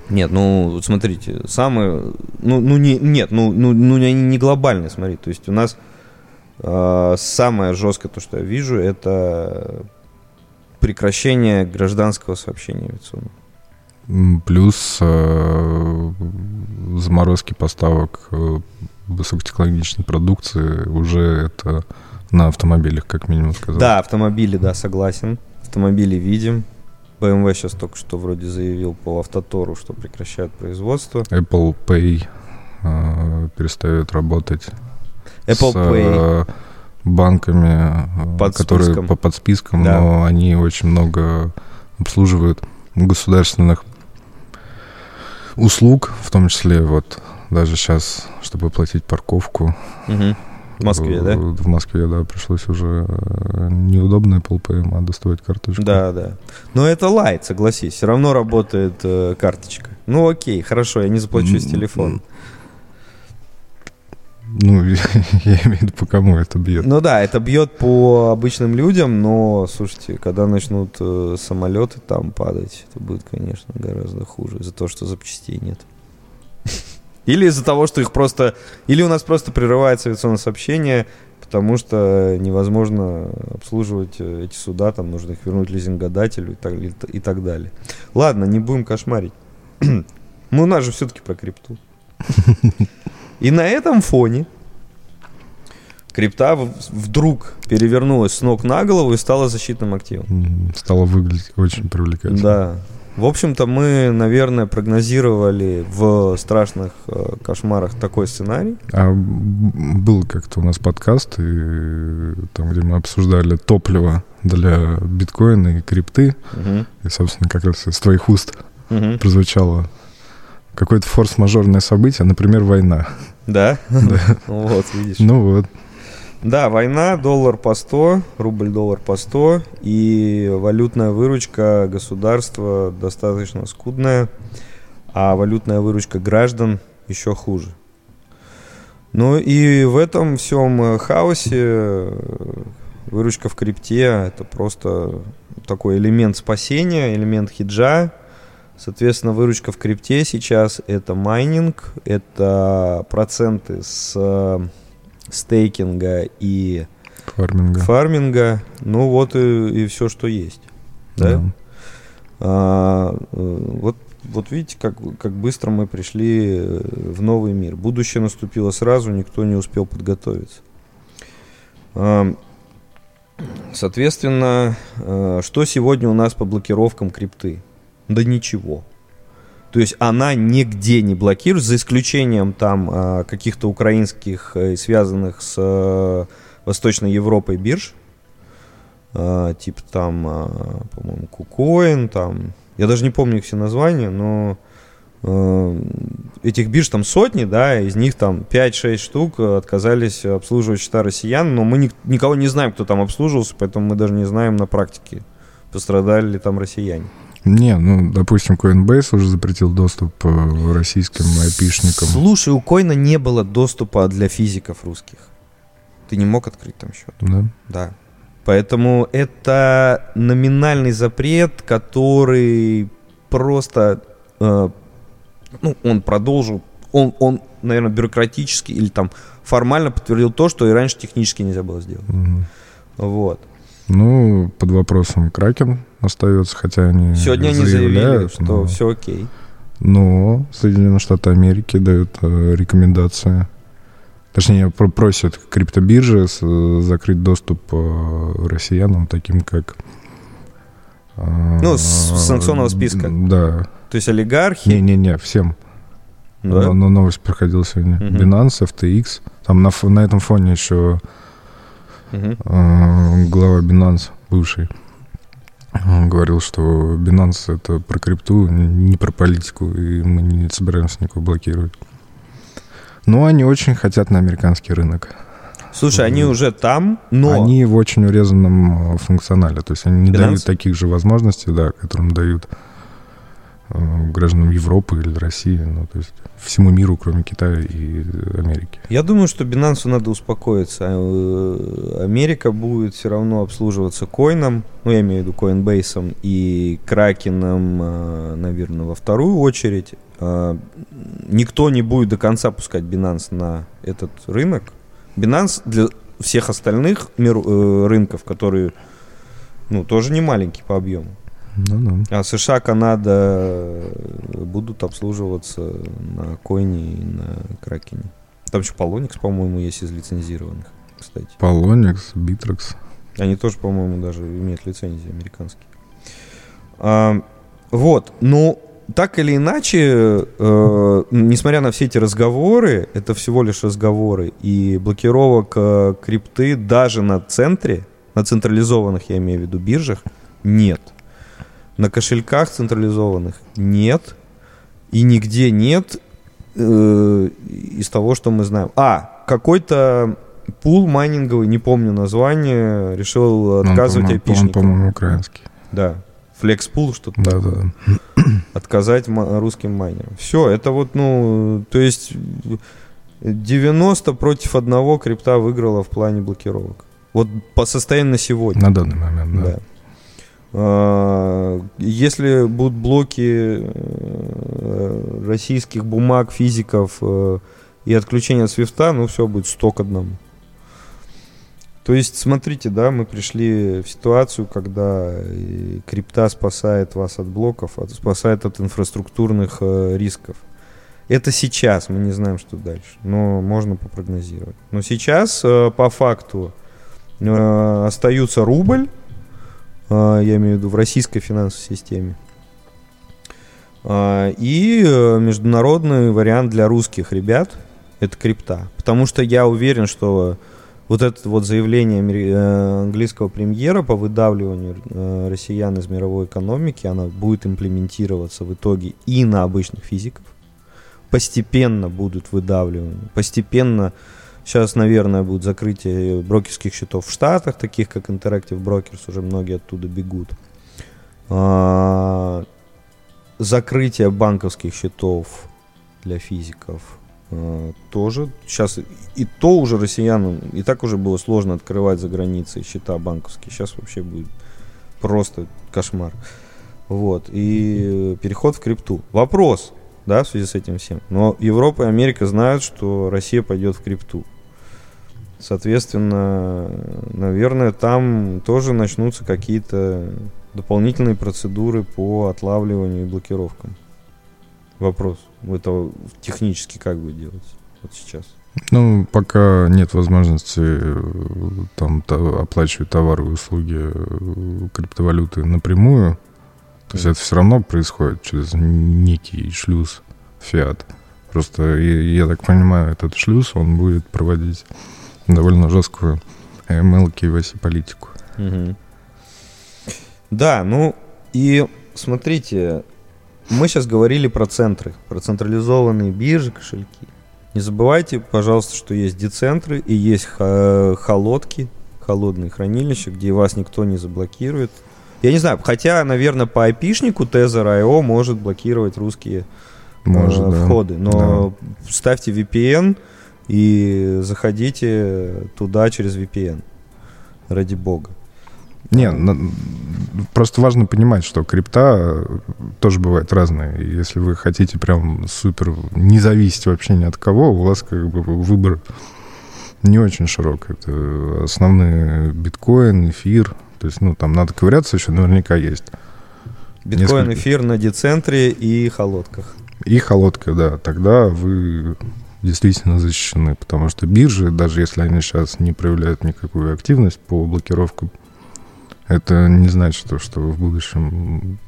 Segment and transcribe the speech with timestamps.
[0.10, 5.18] Нет, ну, смотрите, самые, ну, ну не, нет, ну, ну, ну они не глобальные, смотри.
[5.18, 5.78] То есть у нас
[6.60, 9.86] э, самое жесткое, то, что я вижу, это
[10.80, 14.42] прекращение гражданского сообщения авиационного.
[14.46, 16.12] Плюс э,
[16.98, 18.60] заморозки поставок э,
[19.08, 21.84] высокотехнологичной продукции уже это
[22.32, 23.80] на автомобилях, как минимум сказал.
[23.80, 25.38] Да, автомобили, да, согласен.
[25.62, 26.64] Автомобили видим.
[27.20, 31.22] BMW сейчас только что вроде заявил по автотору, что прекращают производство.
[31.24, 32.26] Apple Pay
[32.84, 34.68] э, перестает работать
[35.46, 36.46] Apple с Pay.
[36.48, 36.52] э,
[37.04, 39.08] банками, э, Под которые списком.
[39.08, 40.00] по под списком, Да.
[40.00, 41.52] но они очень много
[42.00, 42.62] обслуживают
[42.96, 43.84] государственных
[45.56, 49.76] услуг, в том числе вот даже сейчас, чтобы платить парковку.
[50.08, 50.36] Мгм.
[50.80, 51.36] В Москве, э, да?
[51.38, 55.84] В Москве, да, пришлось уже э, неудобно Apple Pay, а доставать карточку.
[55.84, 56.38] Да, да.
[56.74, 57.96] Но это лайт, согласись.
[57.96, 59.90] Все равно работает э, карточка.
[60.06, 62.20] Ну окей, хорошо, я не заплачу с телефона.
[64.52, 64.96] Ну, я,
[65.66, 66.86] имею в виду, по кому это бьет.
[66.86, 72.86] Ну да, это бьет по обычным людям, но, слушайте, когда начнут э, самолеты там падать,
[72.90, 75.80] это будет, конечно, гораздо хуже из-за того, что запчастей нет.
[77.26, 78.56] Или из-за того, что их просто...
[78.88, 81.06] Или у нас просто прерывается авиационное сообщение,
[81.42, 87.20] потому что невозможно обслуживать э, эти суда, там нужно их вернуть лизингодателю и так, и
[87.20, 87.72] так далее.
[88.16, 89.34] Ладно, не будем кошмарить.
[89.80, 90.04] Мы
[90.52, 91.78] у нас же все-таки про крипту.
[93.40, 94.46] И на этом фоне
[96.14, 100.26] крипта вдруг перевернулась с ног на голову и стала защитным активом.
[100.30, 102.42] М, Стало выглядеть очень привлекательно.
[102.42, 102.76] Да.
[103.16, 108.78] В общем-то, мы, наверное, прогнозировали в страшных э, кошмарах такой сценарий.
[108.94, 115.82] А был как-то у нас подкаст, и там, где мы обсуждали топливо для биткоина и
[115.82, 116.88] крипты, Мгм.
[117.04, 118.54] и, собственно, как раз из твоих уст
[118.90, 119.20] Мгм.
[119.20, 119.90] прозвучало
[120.76, 123.08] какое-то форс-мажорное событие, например, война.
[123.48, 123.78] Да?
[124.48, 125.20] Вот, видишь.
[125.20, 125.66] Ну вот,
[126.44, 134.30] Да, война, доллар по 100, рубль-доллар по 100, и валютная выручка государства достаточно скудная,
[135.14, 137.70] а валютная выручка граждан еще хуже.
[139.12, 142.64] Ну и в этом всем э, хаосе э,
[143.08, 145.22] выручка в крипте это просто
[145.66, 148.12] такой элемент спасения, элемент хеджа.
[148.80, 154.60] Соответственно, выручка в крипте сейчас это майнинг, это проценты с э,
[155.30, 156.88] стейкинга и
[157.26, 157.80] фарминга.
[157.82, 158.64] фарминга.
[158.80, 160.62] Ну вот и, все, что есть.
[161.18, 161.42] Да?
[162.40, 167.76] А, э, вот, вот видите, как, как быстро мы пришли э, в новый мир.
[167.76, 170.62] Будущее наступило сразу, никто не успел подготовиться.
[171.96, 172.34] А,
[173.72, 177.62] Соответственно, что сегодня у нас по блокировкам крипты?
[178.10, 178.84] Да ничего.
[179.72, 185.56] То есть она нигде не блокируется, за исключением там а, каких-то украинских, э, связанных с
[185.58, 186.26] э,
[186.66, 187.94] Восточной Европой бирж.
[189.14, 192.54] А, типа там, а, по-моему, Кукоин, там.
[192.78, 194.58] Я даже не помню их все названия, но
[195.22, 195.82] э,
[196.42, 201.64] этих бирж там сотни, да, из них там 5-6 штук отказались обслуживать счета россиян, но
[201.64, 205.22] мы ни- никого не знаем, кто там обслуживался, поэтому мы даже не знаем на практике,
[205.72, 207.06] пострадали ли там россияне.
[207.46, 212.08] Не, ну, допустим, Coinbase уже запретил доступ э, российским айпишникам.
[212.08, 215.20] Слушай, у Койна не было доступа для физиков русских.
[216.10, 217.16] Ты не мог открыть там счет.
[217.22, 217.46] Да?
[217.70, 217.94] Да.
[218.46, 222.90] Поэтому это номинальный запрет, который
[223.30, 224.02] просто,
[224.40, 224.70] э,
[225.62, 229.12] ну, он продолжил, он, он, наверное, бюрократически или там
[229.44, 232.08] формально подтвердил то, что и раньше технически нельзя было сделать.
[232.10, 232.46] Мгм.
[232.98, 233.40] Вот.
[233.90, 239.28] Ну, под вопросом Кракен остается, хотя они Сегодня они заявили, что но- все окей.
[239.80, 243.48] Но Соединенные Штаты Америки дают э, рекомендации.
[244.34, 249.76] Точнее, про- просят криптобиржи э, закрыть доступ э, россиянам, таким как...
[251.18, 253.10] Ну, с- санкционного списка.
[253.10, 253.68] Да.
[253.90, 254.70] То есть олигархи.
[254.70, 255.56] Не-не-не, всем.
[256.44, 256.62] да?
[256.62, 257.96] Но, но новость проходила сегодня.
[257.96, 258.18] Мгм.
[258.18, 259.22] Binance, FTX.
[259.46, 261.00] Там на, на этом фоне еще
[262.12, 264.68] Э, глава Binance, бывший,
[265.86, 271.22] он говорил, что Binance это про крипту, не про политику, и мы не собираемся никого
[271.22, 271.74] блокировать.
[273.06, 275.16] Но они очень хотят на американский рынок.
[275.72, 277.44] Слушай, они уже там, но...
[277.44, 279.62] Они в очень урезанном э, функционале.
[279.62, 280.18] То есть они не Binance?
[280.18, 282.48] дают таких же возможностей, да, которым дают
[283.70, 285.58] гражданам Европы или России.
[285.58, 288.04] Ну, то есть всему миру, кроме Китая и
[288.38, 288.80] Америки.
[288.90, 290.86] Я думаю, что Binance надо успокоиться.
[290.90, 297.78] Э, Америка будет все равно обслуживаться коином, ну, я имею в виду Coinbase и Кракеном,
[298.42, 299.94] наверное, во вторую очередь.
[300.20, 300.56] Э,
[301.30, 304.64] Никто не будет до конца пускать Binance на этот рынок.
[305.16, 305.88] Binance для
[306.20, 308.72] всех остальных мир- э, рынков, которые
[309.70, 311.10] Ну, тоже не маленький по объему.
[311.68, 312.20] Ну да.
[312.20, 315.62] А США, Канада э, будут обслуживаться
[316.00, 318.12] на Койне и на Кракене.
[318.52, 320.66] Там еще Полоникс, по-моему, есть из лицензированных,
[321.00, 321.30] кстати.
[321.38, 322.76] Полоникс, Битрекс.
[323.18, 325.66] Они тоже, по-моему, даже имеют лицензии американские.
[326.78, 327.22] А,
[327.72, 328.60] вот, ну,
[328.96, 335.54] так или иначе, э, несмотря на все эти разговоры, это всего лишь разговоры, и блокировок
[335.56, 340.04] э, крипты даже на центре, на централизованных, я имею в виду, биржах,
[340.44, 340.82] нет.
[341.80, 344.16] На кошельках централизованных нет.
[344.92, 345.96] И нигде нет
[346.56, 347.30] э,
[347.80, 348.70] из того, что мы знаем.
[348.76, 350.18] А, какой-то
[350.62, 354.62] пул майнинговый, не помню название, решил Он, отказывать по-моему, Он, айпишникам.
[354.62, 355.44] по-моему, украинский.
[355.72, 355.96] Да.
[356.42, 358.24] Флекспул, что-то Да, да.
[358.54, 360.18] отказать русским майнерам.
[360.18, 362.12] Все, это вот, ну, то есть
[363.22, 366.84] 90 против одного крипта выиграла в плане блокировок.
[367.14, 368.62] Вот по состоянию на сегодня.
[368.64, 369.52] На данный момент, да.
[369.52, 369.60] Да.
[371.90, 377.40] Если будут блоки э, российских бумаг, физиков э,
[377.86, 380.12] и отключение от свифта, ну все будет 100 к одному.
[381.84, 385.16] То есть, смотрите, да, мы пришли в ситуацию, когда
[385.88, 390.36] крипта спасает вас от блоков, спасает от инфраструктурных э, рисков.
[391.08, 394.56] Это сейчас, мы не знаем, что дальше, но можно попрогнозировать.
[394.70, 396.54] Но сейчас, по факту,
[397.20, 398.88] остаются рубль,
[399.90, 402.16] я имею в виду в российской финансовой системе.
[403.84, 407.52] А, И э, международный вариант для русских ребят
[408.00, 408.68] это крипта.
[408.78, 410.38] Потому что я уверен, что
[410.88, 417.06] вот это вот заявление э, английского премьера по выдавливанию э, россиян из мировой экономики, она
[417.06, 420.26] будет имплементироваться в итоге и на обычных физиков.
[421.10, 422.98] Постепенно будут выдавливания.
[423.14, 423.94] Постепенно
[424.50, 429.88] Сейчас, наверное, будет закрытие брокерских счетов в Штатах, таких как Interactive Brokers, уже многие оттуда
[429.88, 430.30] бегут.
[431.30, 432.46] А,
[433.38, 435.48] Закрытие банковских счетов
[436.04, 436.82] для физиков
[437.30, 438.32] а, тоже.
[438.48, 438.80] Сейчас
[439.16, 443.52] и то уже россиянам, и так уже было сложно открывать за границей счета банковские.
[443.52, 444.30] Сейчас вообще будет
[445.00, 446.12] просто кошмар.
[446.88, 447.30] Вот.
[447.30, 449.02] И переход в крипту.
[449.12, 449.74] Вопрос,
[450.08, 451.02] да, в связи с этим всем.
[451.12, 454.26] Но Европа и Америка знают, что Россия пойдет в крипту.
[455.40, 456.70] Соответственно,
[457.14, 460.12] наверное, там тоже начнутся какие-то
[460.54, 463.76] дополнительные процедуры по отлавливанию и блокировкам.
[464.80, 465.18] Вопрос.
[465.48, 465.90] Это
[466.22, 468.26] технически как будет делаться вот сейчас?
[468.72, 471.02] Ну, пока нет возможности э,
[471.76, 476.18] там та- оплачивать товары и услуги э, криптовалюты напрямую,
[476.88, 480.02] то есть это все равно происходит через некий шлюз
[480.40, 480.86] фиат.
[481.32, 484.66] Просто, я, я так понимаю, этот шлюз, он будет проводить
[485.36, 486.20] довольно жесткую
[486.68, 488.10] ML KYC политику.
[488.38, 488.76] Мгм.
[490.32, 490.96] Да, ну
[491.34, 491.66] и
[491.96, 492.84] смотрите,
[493.50, 497.08] мы сейчас говорили про центры, про централизованные биржи, кошельки.
[497.56, 501.68] Не забывайте, пожалуйста, что есть децентры и есть холодки,
[502.00, 504.72] холодные хранилища, где вас никто не заблокирует.
[505.22, 509.46] Я не знаю, хотя, наверное, по айпишнику Tether.io может блокировать русские
[510.06, 510.66] Может, э, да.
[510.66, 510.98] входы.
[510.98, 511.54] Но
[511.90, 512.98] ставьте VPN
[513.50, 516.62] и заходите туда через VPN.
[517.50, 518.12] Ради бога.
[518.92, 519.12] Не,
[520.34, 522.40] просто важно понимать, что крипта э,
[522.80, 523.80] тоже бывает разная.
[523.80, 528.22] Если вы хотите прям супер не зависеть вообще ни от кого, у вас как бы
[528.22, 528.80] выбор
[529.84, 530.70] не очень широк.
[530.70, 533.56] Это основные биткоин, эфир.
[533.80, 535.86] То есть, ну, там надо ковыряться еще, наверняка есть.
[536.86, 537.34] Биткоин, Несколько.
[537.34, 539.56] эфир на децентре и холодках.
[539.86, 540.78] И холодка, да.
[540.78, 541.96] Тогда вы
[542.42, 548.12] действительно защищены, потому что биржи, даже если они сейчас не проявляют никакую активность по блокировкам,
[549.08, 551.60] это не значит, что- в будущем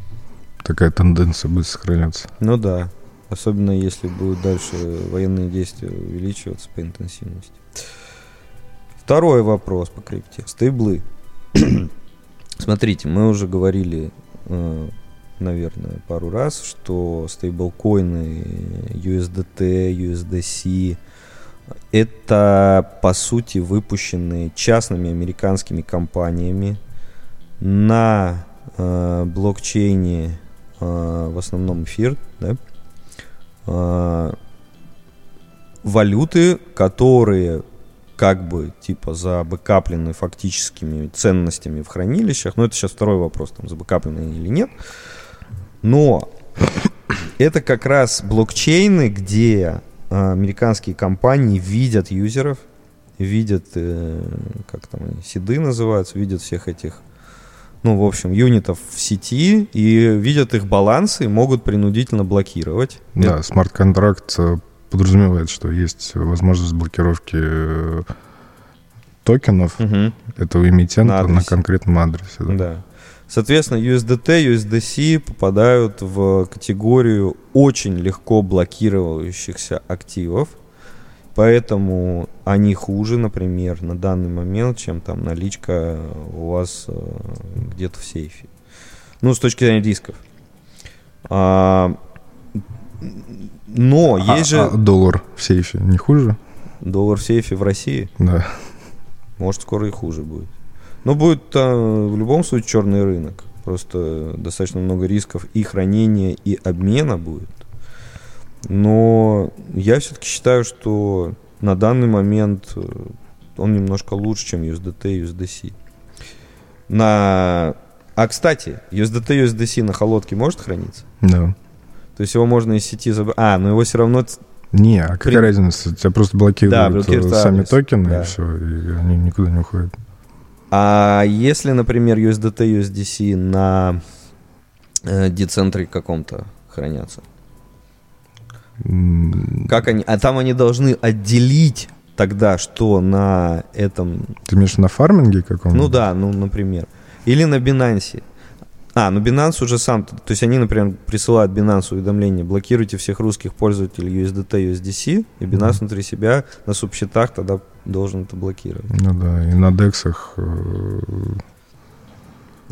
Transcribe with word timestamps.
такая 0.64 0.92
тенденция 0.92 1.50
будет 1.50 1.68
сохраняться. 1.68 2.30
Ну 2.40 2.58
да. 2.58 2.90
Особенно 3.30 3.72
если 3.72 4.08
будут 4.08 4.42
дальше 4.42 4.76
военные 5.10 5.50
действия 5.50 5.90
увеличиваться 5.90 6.68
по 6.76 6.82
интенсивности. 6.82 7.54
Второй 8.98 9.42
вопрос 9.42 9.90
по 9.90 10.02
крипте. 10.02 10.44
Стейблы. 10.46 11.02
Смотрите, 12.58 13.08
мы 13.08 13.30
уже 13.30 13.48
говорили, 13.48 14.12
э, 14.46 14.90
наверное, 15.42 16.00
пару 16.08 16.30
раз, 16.30 16.64
что 16.64 17.28
стейблкоины 17.28 18.46
USDT, 18.94 19.92
USDC 19.94 20.98
это, 21.92 23.00
по 23.02 23.14
сути, 23.14 23.58
выпущенные 23.60 24.52
частными 24.56 25.10
американскими 25.10 25.82
компаниями 25.82 26.78
на 27.60 28.46
э, 28.78 29.24
блокчейне 29.26 30.40
э, 30.80 31.30
в 31.34 31.38
основном 31.38 31.84
эфир, 31.84 32.18
да, 32.40 32.56
э, 33.68 34.34
валюты, 35.84 36.58
которые 36.76 37.64
как 38.16 38.48
бы 38.48 38.72
типа 38.80 39.16
забэкаплены 39.16 40.14
фактическими 40.14 41.08
ценностями 41.08 41.82
в 41.82 41.88
хранилищах. 41.88 42.56
Но 42.56 42.66
это 42.66 42.76
сейчас 42.76 42.92
второй 42.92 43.18
вопрос, 43.18 43.52
там 43.52 43.68
забэкаплены 43.68 44.36
или 44.36 44.48
нет. 44.48 44.70
Но 45.82 46.30
это 47.38 47.62
как 47.62 47.86
раз 47.86 48.22
блокчейны, 48.24 49.10
где 49.10 49.82
а, 50.10 50.32
американские 50.34 50.96
компании 50.96 51.60
видят 51.60 52.12
юзеров, 52.12 52.58
видят, 53.18 53.66
э, 53.76 54.22
как 54.72 54.88
там 54.88 55.02
они, 55.06 55.22
седы 55.24 55.60
называются, 55.60 56.18
видят 56.18 56.42
всех 56.42 56.68
этих 56.68 57.02
ну, 57.84 57.98
в 57.98 58.06
общем, 58.06 58.32
юнитов 58.32 58.78
в 58.92 59.00
сети 59.00 59.68
и 59.74 60.08
видят 60.16 60.54
их 60.54 60.68
балансы 60.68 61.26
и 61.26 61.28
могут 61.28 61.64
принудительно 61.64 62.24
блокировать. 62.24 63.00
Да, 63.16 63.42
смарт-контракт 63.42 64.36
э, 64.38 64.58
подразумевает, 64.92 65.50
что 65.50 65.72
есть 65.72 66.12
возможность 66.14 66.74
блокировки 66.74 67.38
э, 67.40 68.02
токенов 69.24 69.80
Мгм. 69.80 70.14
этого 70.38 70.70
эмитента 70.70 71.14
На 71.14 71.24
на, 71.24 71.26
адресе. 71.34 71.48
конкретном 71.50 71.98
адресе. 72.00 72.36
да. 72.40 72.54
Да. 72.56 72.84
Соответственно, 73.32 73.78
USDT, 73.78 74.56
USDC 74.56 75.20
попадают 75.20 76.02
в 76.02 76.48
категорию 76.48 77.38
очень 77.54 77.96
легко 77.96 78.42
блокирующихся 78.42 79.82
активов. 79.88 80.50
Поэтому 81.34 82.28
они 82.44 82.74
хуже, 82.74 83.18
например, 83.18 83.82
на 83.84 83.98
данный 83.98 84.28
момент, 84.28 84.78
чем 84.78 85.00
там 85.00 85.24
наличка 85.24 85.98
у 86.34 86.50
вас 86.52 86.88
э, 86.90 86.94
где-то 87.74 88.00
в 88.00 88.04
сейфе. 88.04 88.50
Ну, 89.22 89.34
с 89.34 89.40
точки 89.40 89.64
зрения 89.64 89.82
рисков. 89.82 90.16
А, 91.30 91.96
но 93.66 94.16
А- 94.28 94.38
есть 94.38 94.50
же 94.50 94.60
а 94.60 94.72
доллар 94.72 95.24
в 95.38 95.42
сейфе 95.42 95.80
не 95.80 95.98
хуже? 95.98 96.36
доллар 96.82 97.18
в 97.18 97.24
сейфе 97.24 97.56
в 97.56 97.64
России. 97.64 98.10
Да. 98.20 98.46
Может, 99.38 99.62
скоро 99.62 99.88
и 99.88 99.92
хуже 99.92 100.22
будет. 100.22 100.50
Но 101.04 101.16
будет 101.16 101.56
э, 101.56 101.60
в 102.08 102.18
любом 102.18 102.44
случае 102.44 102.68
черный 102.68 103.04
рынок. 103.04 103.44
Просто 103.64 104.34
достаточно 104.38 104.80
много 104.80 105.06
рисков 105.06 105.46
и 105.54 105.64
хранения, 105.64 106.36
и 106.46 106.60
обмена 106.64 107.18
будет. 107.18 107.50
Но 108.70 109.52
я 109.74 110.00
все-таки 110.00 110.28
считаю, 110.28 110.64
что 110.64 111.34
на 111.62 111.76
данный 111.76 112.08
момент 112.08 112.74
э, 112.76 112.82
он 113.58 113.74
немножко 113.76 114.14
лучше, 114.14 114.46
чем 114.46 114.64
USDT 114.64 115.12
и 115.14 115.24
USDC. 115.24 115.74
На... 116.90 117.76
А, 118.16 118.28
кстати, 118.28 118.80
USDT 118.92 119.36
и 119.36 119.46
USDC 119.46 119.84
на 119.84 119.94
холодке 119.94 120.36
может 120.36 120.62
храниться? 120.62 121.04
Да. 121.22 121.56
То 122.18 122.22
есть 122.22 122.36
его 122.36 122.46
можно 122.46 122.74
из 122.74 122.86
сети 122.86 123.12
забрать. 123.12 123.36
А, 123.38 123.58
но 123.58 123.70
его 123.70 123.84
все 123.84 123.98
равно... 124.00 124.26
Не, 124.72 125.00
а 125.04 125.10
какая 125.18 125.34
При- 125.34 125.42
разница? 125.42 125.96
Тебя 125.96 126.12
просто 126.12 126.38
блокируют, 126.38 127.06
Да, 127.08 127.14
э, 127.14 127.22
сами 127.22 127.56
адрес. 127.60 127.70
токены, 127.70 128.10
Да. 128.10 128.22
и 128.22 128.26
все, 128.26 128.44
и 128.58 128.92
они 128.96 129.18
никуда 129.18 129.50
не 129.52 129.60
уходят. 129.60 129.94
А 130.72 131.24
если, 131.28 131.72
например, 131.72 132.18
USDT, 132.18 132.80
USDC 132.80 133.36
на 133.36 134.02
э, 135.04 135.30
децентре 135.30 135.86
каком-то 135.86 136.46
хранятся? 136.70 137.22
Как 139.68 139.90
они? 139.90 140.04
А 140.08 140.18
там 140.18 140.38
они 140.38 140.54
должны 140.54 140.98
отделить 141.02 141.90
тогда, 142.16 142.58
что 142.58 143.02
на 143.02 143.66
этом... 143.74 144.26
Ты 144.46 144.56
имеешь 144.56 144.78
на 144.78 144.88
фарминге 144.88 145.42
каком-то? 145.42 145.78
Ну 145.78 145.90
да, 145.90 146.14
ну, 146.14 146.32
например. 146.32 146.88
Или 147.26 147.44
на 147.44 147.56
Binance. 147.56 148.24
А, 148.94 149.10
ну 149.10 149.22
Binance 149.22 149.64
уже 149.64 149.78
сам... 149.78 150.04
То 150.04 150.16
есть 150.30 150.44
они, 150.44 150.58
например, 150.58 150.94
присылают 151.06 151.52
Binance 151.54 151.94
уведомление, 151.94 152.44
блокируйте 152.44 152.98
всех 152.98 153.20
русских 153.20 153.54
пользователей 153.54 154.24
USDT, 154.24 154.74
USDC, 154.74 155.26
и 155.40 155.46
Binance 155.46 155.80
внутри 155.80 156.04
себя 156.04 156.44
на 156.66 156.74
субсчетах 156.74 157.34
тогда 157.34 157.60
должен 157.86 158.24
это 158.24 158.36
блокировать. 158.36 158.90
Ну 159.02 159.14
да, 159.14 159.50
и 159.50 159.54
на 159.54 159.72
дексах... 159.72 160.34
э, 160.38 161.00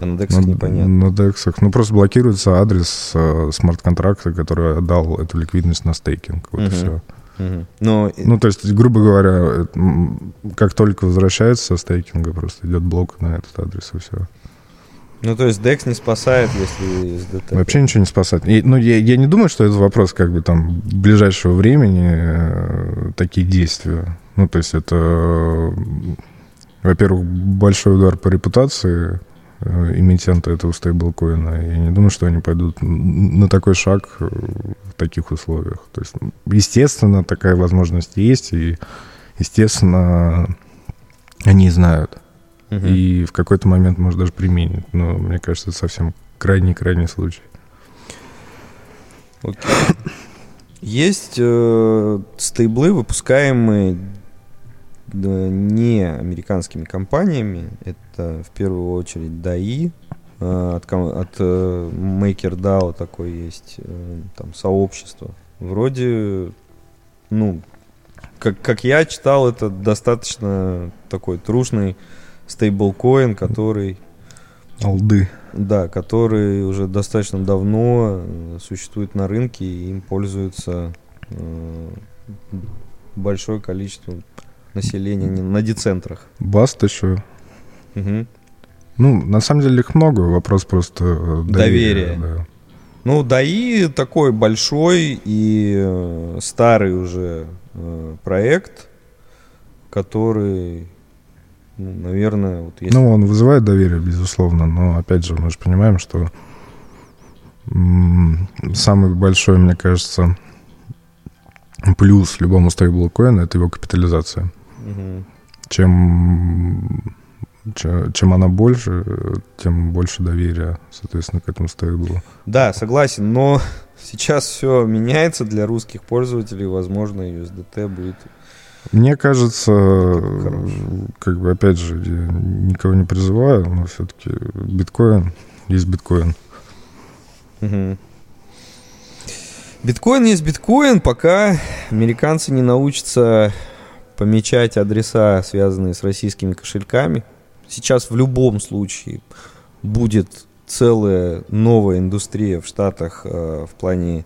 А 0.02 0.06
на 0.06 0.20
DEX 0.20 0.36
на, 0.36 0.46
непонятно. 0.46 1.08
на 1.08 1.12
дексах. 1.12 1.62
Ну, 1.62 1.72
просто 1.72 1.94
блокируется 1.94 2.60
адрес 2.62 3.12
э, 3.16 3.50
смарт-контракта, 3.54 4.34
который 4.34 4.78
отдал 4.78 5.18
эту 5.20 5.38
ликвидность 5.38 5.86
на 5.86 5.94
стейкинг. 5.94 6.50
Вот 6.52 6.62
и 6.62 6.66
Мгм. 6.66 6.72
все. 6.72 7.02
Мгм. 7.38 7.68
Но 7.80 8.12
Ну, 8.18 8.40
то 8.40 8.48
есть, 8.48 8.70
грубо 8.74 9.02
говоря, 9.02 9.32
э, 9.32 9.66
как 10.56 10.74
только 10.74 11.06
возвращается 11.06 11.64
со 11.66 11.78
стейкинга, 11.78 12.34
просто 12.34 12.68
идет 12.68 12.82
блок 12.82 13.22
на 13.22 13.36
этот 13.36 13.58
адрес, 13.60 13.92
и 13.94 13.98
все. 14.00 14.28
Ну, 15.22 15.36
то 15.36 15.48
есть 15.48 15.62
DEX 15.62 15.88
не 15.88 15.94
спасает, 15.94 16.50
если 16.54 17.18
SDT. 17.18 17.56
Вообще 17.56 17.82
ничего 17.82 18.00
не 18.00 18.06
спасает. 18.06 18.48
И, 18.48 18.62
ну, 18.62 18.78
я, 18.78 18.98
я 18.98 19.18
не 19.18 19.28
думаю, 19.28 19.50
что 19.50 19.66
это 19.66 19.74
вопрос 19.74 20.14
как 20.14 20.32
бы 20.32 20.42
там 20.42 20.82
ближайшего 20.86 21.54
времени 21.54 22.10
э, 22.10 23.12
такие 23.18 23.46
действия. 23.46 24.18
Ну, 24.38 24.48
то 24.48 24.60
есть 24.60 24.74
это, 24.74 24.96
э, 24.96 25.72
во-первых, 26.84 27.26
большой 27.26 27.98
удар 27.98 28.16
по 28.16 28.30
репутации 28.30 29.20
э, 29.60 29.94
этого 30.46 30.72
стейблкоина. 30.72 31.68
Я 31.68 31.78
не 31.78 31.92
думаю, 31.92 32.12
что 32.12 32.26
они 32.26 32.40
пойдут 32.40 32.82
на 32.82 33.50
такой 33.50 33.76
шаг 33.76 34.08
э, 34.22 34.30
в 34.30 34.94
таких 34.94 35.32
условиях. 35.32 35.86
То 35.92 36.00
есть, 36.00 36.14
естественно, 36.46 37.26
такая 37.26 37.58
возможность 37.58 38.16
есть, 38.16 38.54
и, 38.54 38.78
естественно, 39.38 40.56
они 41.44 41.70
знают. 41.70 42.19
Мгм. 42.70 42.88
И 42.88 43.26
в 43.26 43.32
какой-то 43.32 43.68
момент, 43.68 43.98
может, 43.98 44.20
даже 44.20 44.32
применит. 44.32 44.86
Но 44.94 45.14
мне 45.18 45.40
кажется, 45.40 45.70
это 45.70 45.80
совсем 45.80 46.14
крайний-крайний 46.38 47.08
случай. 47.08 47.42
Окей. 49.42 49.72
Есть 50.82 51.36
э, 51.38 52.20
стейблы, 52.38 52.94
выпускаемые 52.94 53.98
да, 55.08 55.30
не 55.50 56.04
американскими 56.04 56.86
компаниями. 56.86 57.70
Это 57.84 58.44
в 58.44 58.52
первую 58.52 58.92
очередь 58.92 59.32
DAI. 59.32 59.92
э, 60.40 60.76
от, 60.76 60.94
от 60.94 61.36
э, 61.40 61.90
MakerDAO 61.92 62.94
такое 62.94 63.30
есть 63.30 63.76
э, 63.78 64.22
там 64.36 64.54
сообщество. 64.54 65.32
Вроде, 65.60 66.52
ну, 67.30 67.62
как, 68.40 68.62
как 68.62 68.84
я 68.84 69.04
читал, 69.06 69.50
это 69.50 69.70
достаточно 69.70 70.92
такой 71.10 71.38
трушный 71.38 71.98
стейблкоин, 72.50 73.36
который 73.36 73.98
Алды. 74.82 75.30
да, 75.54 75.88
который 75.88 76.64
уже 76.64 76.88
достаточно 76.88 77.44
давно 77.44 78.22
э, 78.22 78.58
существует 78.62 79.16
на 79.16 79.28
рынке, 79.28 79.66
и 79.66 79.90
им 79.90 80.02
пользуется 80.02 80.94
э, 81.30 81.90
большое 83.16 83.62
количество 83.62 84.16
населения 84.74 85.28
на 85.30 85.62
децентрах. 85.62 86.26
Баст 86.40 86.84
еще. 86.84 87.24
Мгм. 87.96 88.28
Ну, 88.98 89.26
на 89.26 89.40
самом 89.40 89.62
деле 89.62 89.80
их 89.80 89.96
много. 89.96 90.22
Вопрос 90.22 90.66
просто 90.66 91.04
э, 91.06 91.44
доверия. 91.48 92.16
Доверие. 92.16 92.20
да. 92.20 92.48
Ну, 93.06 93.24
ДАИ 93.24 93.88
такой 93.88 94.32
большой 94.32 95.20
и 95.24 95.74
э, 95.78 96.38
старый 96.42 96.94
уже 96.94 97.48
проект, 98.24 98.90
который, 99.90 100.90
ну, 101.80 101.94
наверное, 101.94 102.62
вот 102.62 102.74
если... 102.82 102.94
Ну, 102.96 103.10
он 103.10 103.26
вызывает 103.26 103.64
доверие, 103.64 104.00
безусловно, 104.00 104.68
но, 104.68 104.98
опять 104.98 105.26
же, 105.26 105.34
мы 105.36 105.50
же 105.50 105.58
понимаем, 105.58 105.98
что 105.98 106.30
самый 108.74 109.14
большой, 109.16 109.58
мне 109.58 109.76
кажется, 109.76 110.36
плюс 111.98 112.40
любому 112.42 112.70
стейблкоину— 112.70 113.42
это 113.44 113.58
его 113.58 113.70
капитализация. 113.70 114.52
Мгм. 114.86 115.26
Чем, 115.70 117.14
че- 117.76 118.12
чем 118.14 118.34
она 118.34 118.48
больше, 118.48 119.06
тем 119.58 119.94
больше 119.94 120.24
доверия, 120.24 120.80
соответственно, 120.92 121.42
к 121.42 121.48
этому 121.50 121.70
стейблу. 121.70 122.22
Да, 122.46 122.74
согласен, 122.74 123.32
но 123.32 123.62
сейчас 124.04 124.46
все 124.46 124.86
меняется 124.86 125.46
для 125.46 125.66
русских 125.66 126.02
пользователей, 126.04 126.66
возможно, 126.66 127.22
USDT 127.22 127.88
будет 127.88 128.16
Мне 128.92 129.16
кажется, 129.18 129.72
Хорош. 129.72 130.72
как 131.20 131.40
бы, 131.40 131.52
опять 131.52 131.78
же, 131.78 131.98
я 131.98 132.28
никого 132.32 132.94
не 132.96 133.06
призываю, 133.06 133.70
но 133.70 133.86
все-таки 133.86 134.32
биткоин 134.56 135.34
есть 135.68 135.86
биткоин. 135.86 136.34
Мгм. 137.62 137.98
Биткоин 139.84 140.26
есть 140.26 140.44
биткоин, 140.44 141.02
пока 141.02 141.58
американцы 141.92 142.52
не 142.52 142.62
научатся 142.62 143.54
помечать 144.18 144.76
адреса, 144.76 145.42
связанные 145.44 145.94
с 145.94 146.04
российскими 146.04 146.54
кошельками. 146.54 147.24
Сейчас 147.68 148.10
в 148.10 148.16
любом 148.16 148.60
случае 148.60 149.22
будет 149.84 150.46
целая 150.68 151.44
новая 151.50 152.00
индустрия 152.00 152.60
в 152.60 152.68
Штатах 152.68 153.22
э, 153.24 153.66
в 153.70 153.76
плане 153.76 154.20
э, 154.20 154.24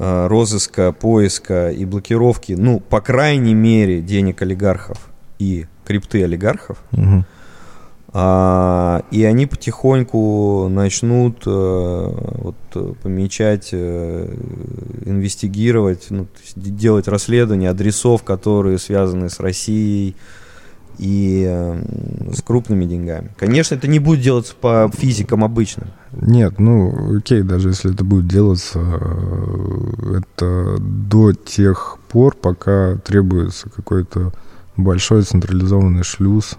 розыска, 0.00 0.92
поиска 0.92 1.70
и 1.70 1.84
блокировки, 1.84 2.52
ну, 2.52 2.80
по 2.80 3.00
крайней 3.00 3.54
мере, 3.54 4.00
денег 4.00 4.40
олигархов 4.40 5.10
и 5.38 5.66
крипты 5.84 6.24
олигархов. 6.24 6.78
Мгм. 6.92 7.26
А, 8.12 9.04
и 9.12 9.22
они 9.22 9.46
потихоньку 9.46 10.68
начнут 10.68 11.44
э, 11.46 11.50
вот, 11.50 12.56
э, 12.74 12.94
помечать, 13.02 13.68
э, 13.72 14.34
инвестигировать, 15.04 16.06
ну, 16.10 16.26
делать 16.56 17.06
расследование 17.06 17.70
адресов, 17.70 18.24
которые 18.24 18.78
связаны 18.78 19.30
с 19.30 19.38
Россией 19.38 20.16
и 21.00 21.46
э, 21.48 22.30
с 22.34 22.42
крупными 22.42 22.84
деньгами. 22.84 23.30
Конечно, 23.38 23.74
это 23.74 23.88
не 23.88 23.98
будет 23.98 24.20
делаться 24.20 24.54
по 24.54 24.90
физикам 24.92 25.42
обычным. 25.42 25.88
Нет, 26.12 26.58
ну, 26.58 27.16
окей, 27.16 27.42
даже 27.42 27.70
если 27.70 27.94
это 27.94 28.04
будет 28.04 28.28
делаться, 28.28 28.78
э, 28.78 30.18
это 30.18 30.76
до 30.78 31.32
тех 31.32 31.96
пор, 32.10 32.36
пока 32.36 32.96
требуется 32.96 33.70
какой-то 33.70 34.32
большой 34.76 35.22
централизованный 35.22 36.02
шлюз 36.02 36.58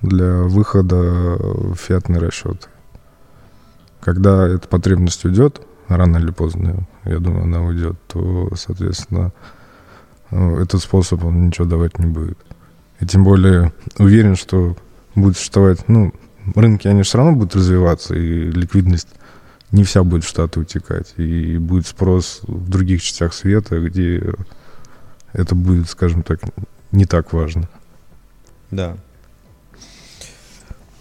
для 0.00 0.44
выхода 0.44 0.96
в 0.96 1.74
фиатный 1.74 2.18
расчет. 2.18 2.70
Когда 4.00 4.48
эта 4.48 4.66
потребность 4.68 5.22
уйдет, 5.26 5.60
рано 5.88 6.16
или 6.16 6.30
поздно, 6.30 6.88
я 7.04 7.18
думаю, 7.18 7.44
она 7.44 7.62
уйдет, 7.62 7.96
то, 8.08 8.48
соответственно, 8.56 9.32
э, 10.30 10.62
этот 10.62 10.80
способ, 10.80 11.22
он 11.24 11.48
ничего 11.48 11.66
давать 11.66 11.98
не 11.98 12.06
будет. 12.06 12.38
И 13.00 13.06
тем 13.06 13.24
более 13.24 13.72
уверен, 13.98 14.36
что 14.36 14.76
будет 15.14 15.36
существовать, 15.36 15.88
ну, 15.88 16.12
рынки, 16.54 16.88
они 16.88 17.02
все 17.02 17.18
равно 17.18 17.32
будут 17.32 17.56
развиваться, 17.56 18.14
и 18.14 18.50
ликвидность 18.50 19.08
не 19.72 19.84
вся 19.84 20.02
будет 20.02 20.24
в 20.24 20.28
Штаты 20.28 20.60
утекать. 20.60 21.14
И 21.16 21.58
будет 21.58 21.86
спрос 21.86 22.40
в 22.42 22.68
других 22.68 23.02
частях 23.02 23.32
света, 23.32 23.80
где 23.80 24.34
это 25.32 25.54
будет, 25.54 25.88
скажем 25.88 26.22
так, 26.22 26.40
не 26.92 27.04
так 27.04 27.32
важно. 27.32 27.68
Да. 28.70 28.96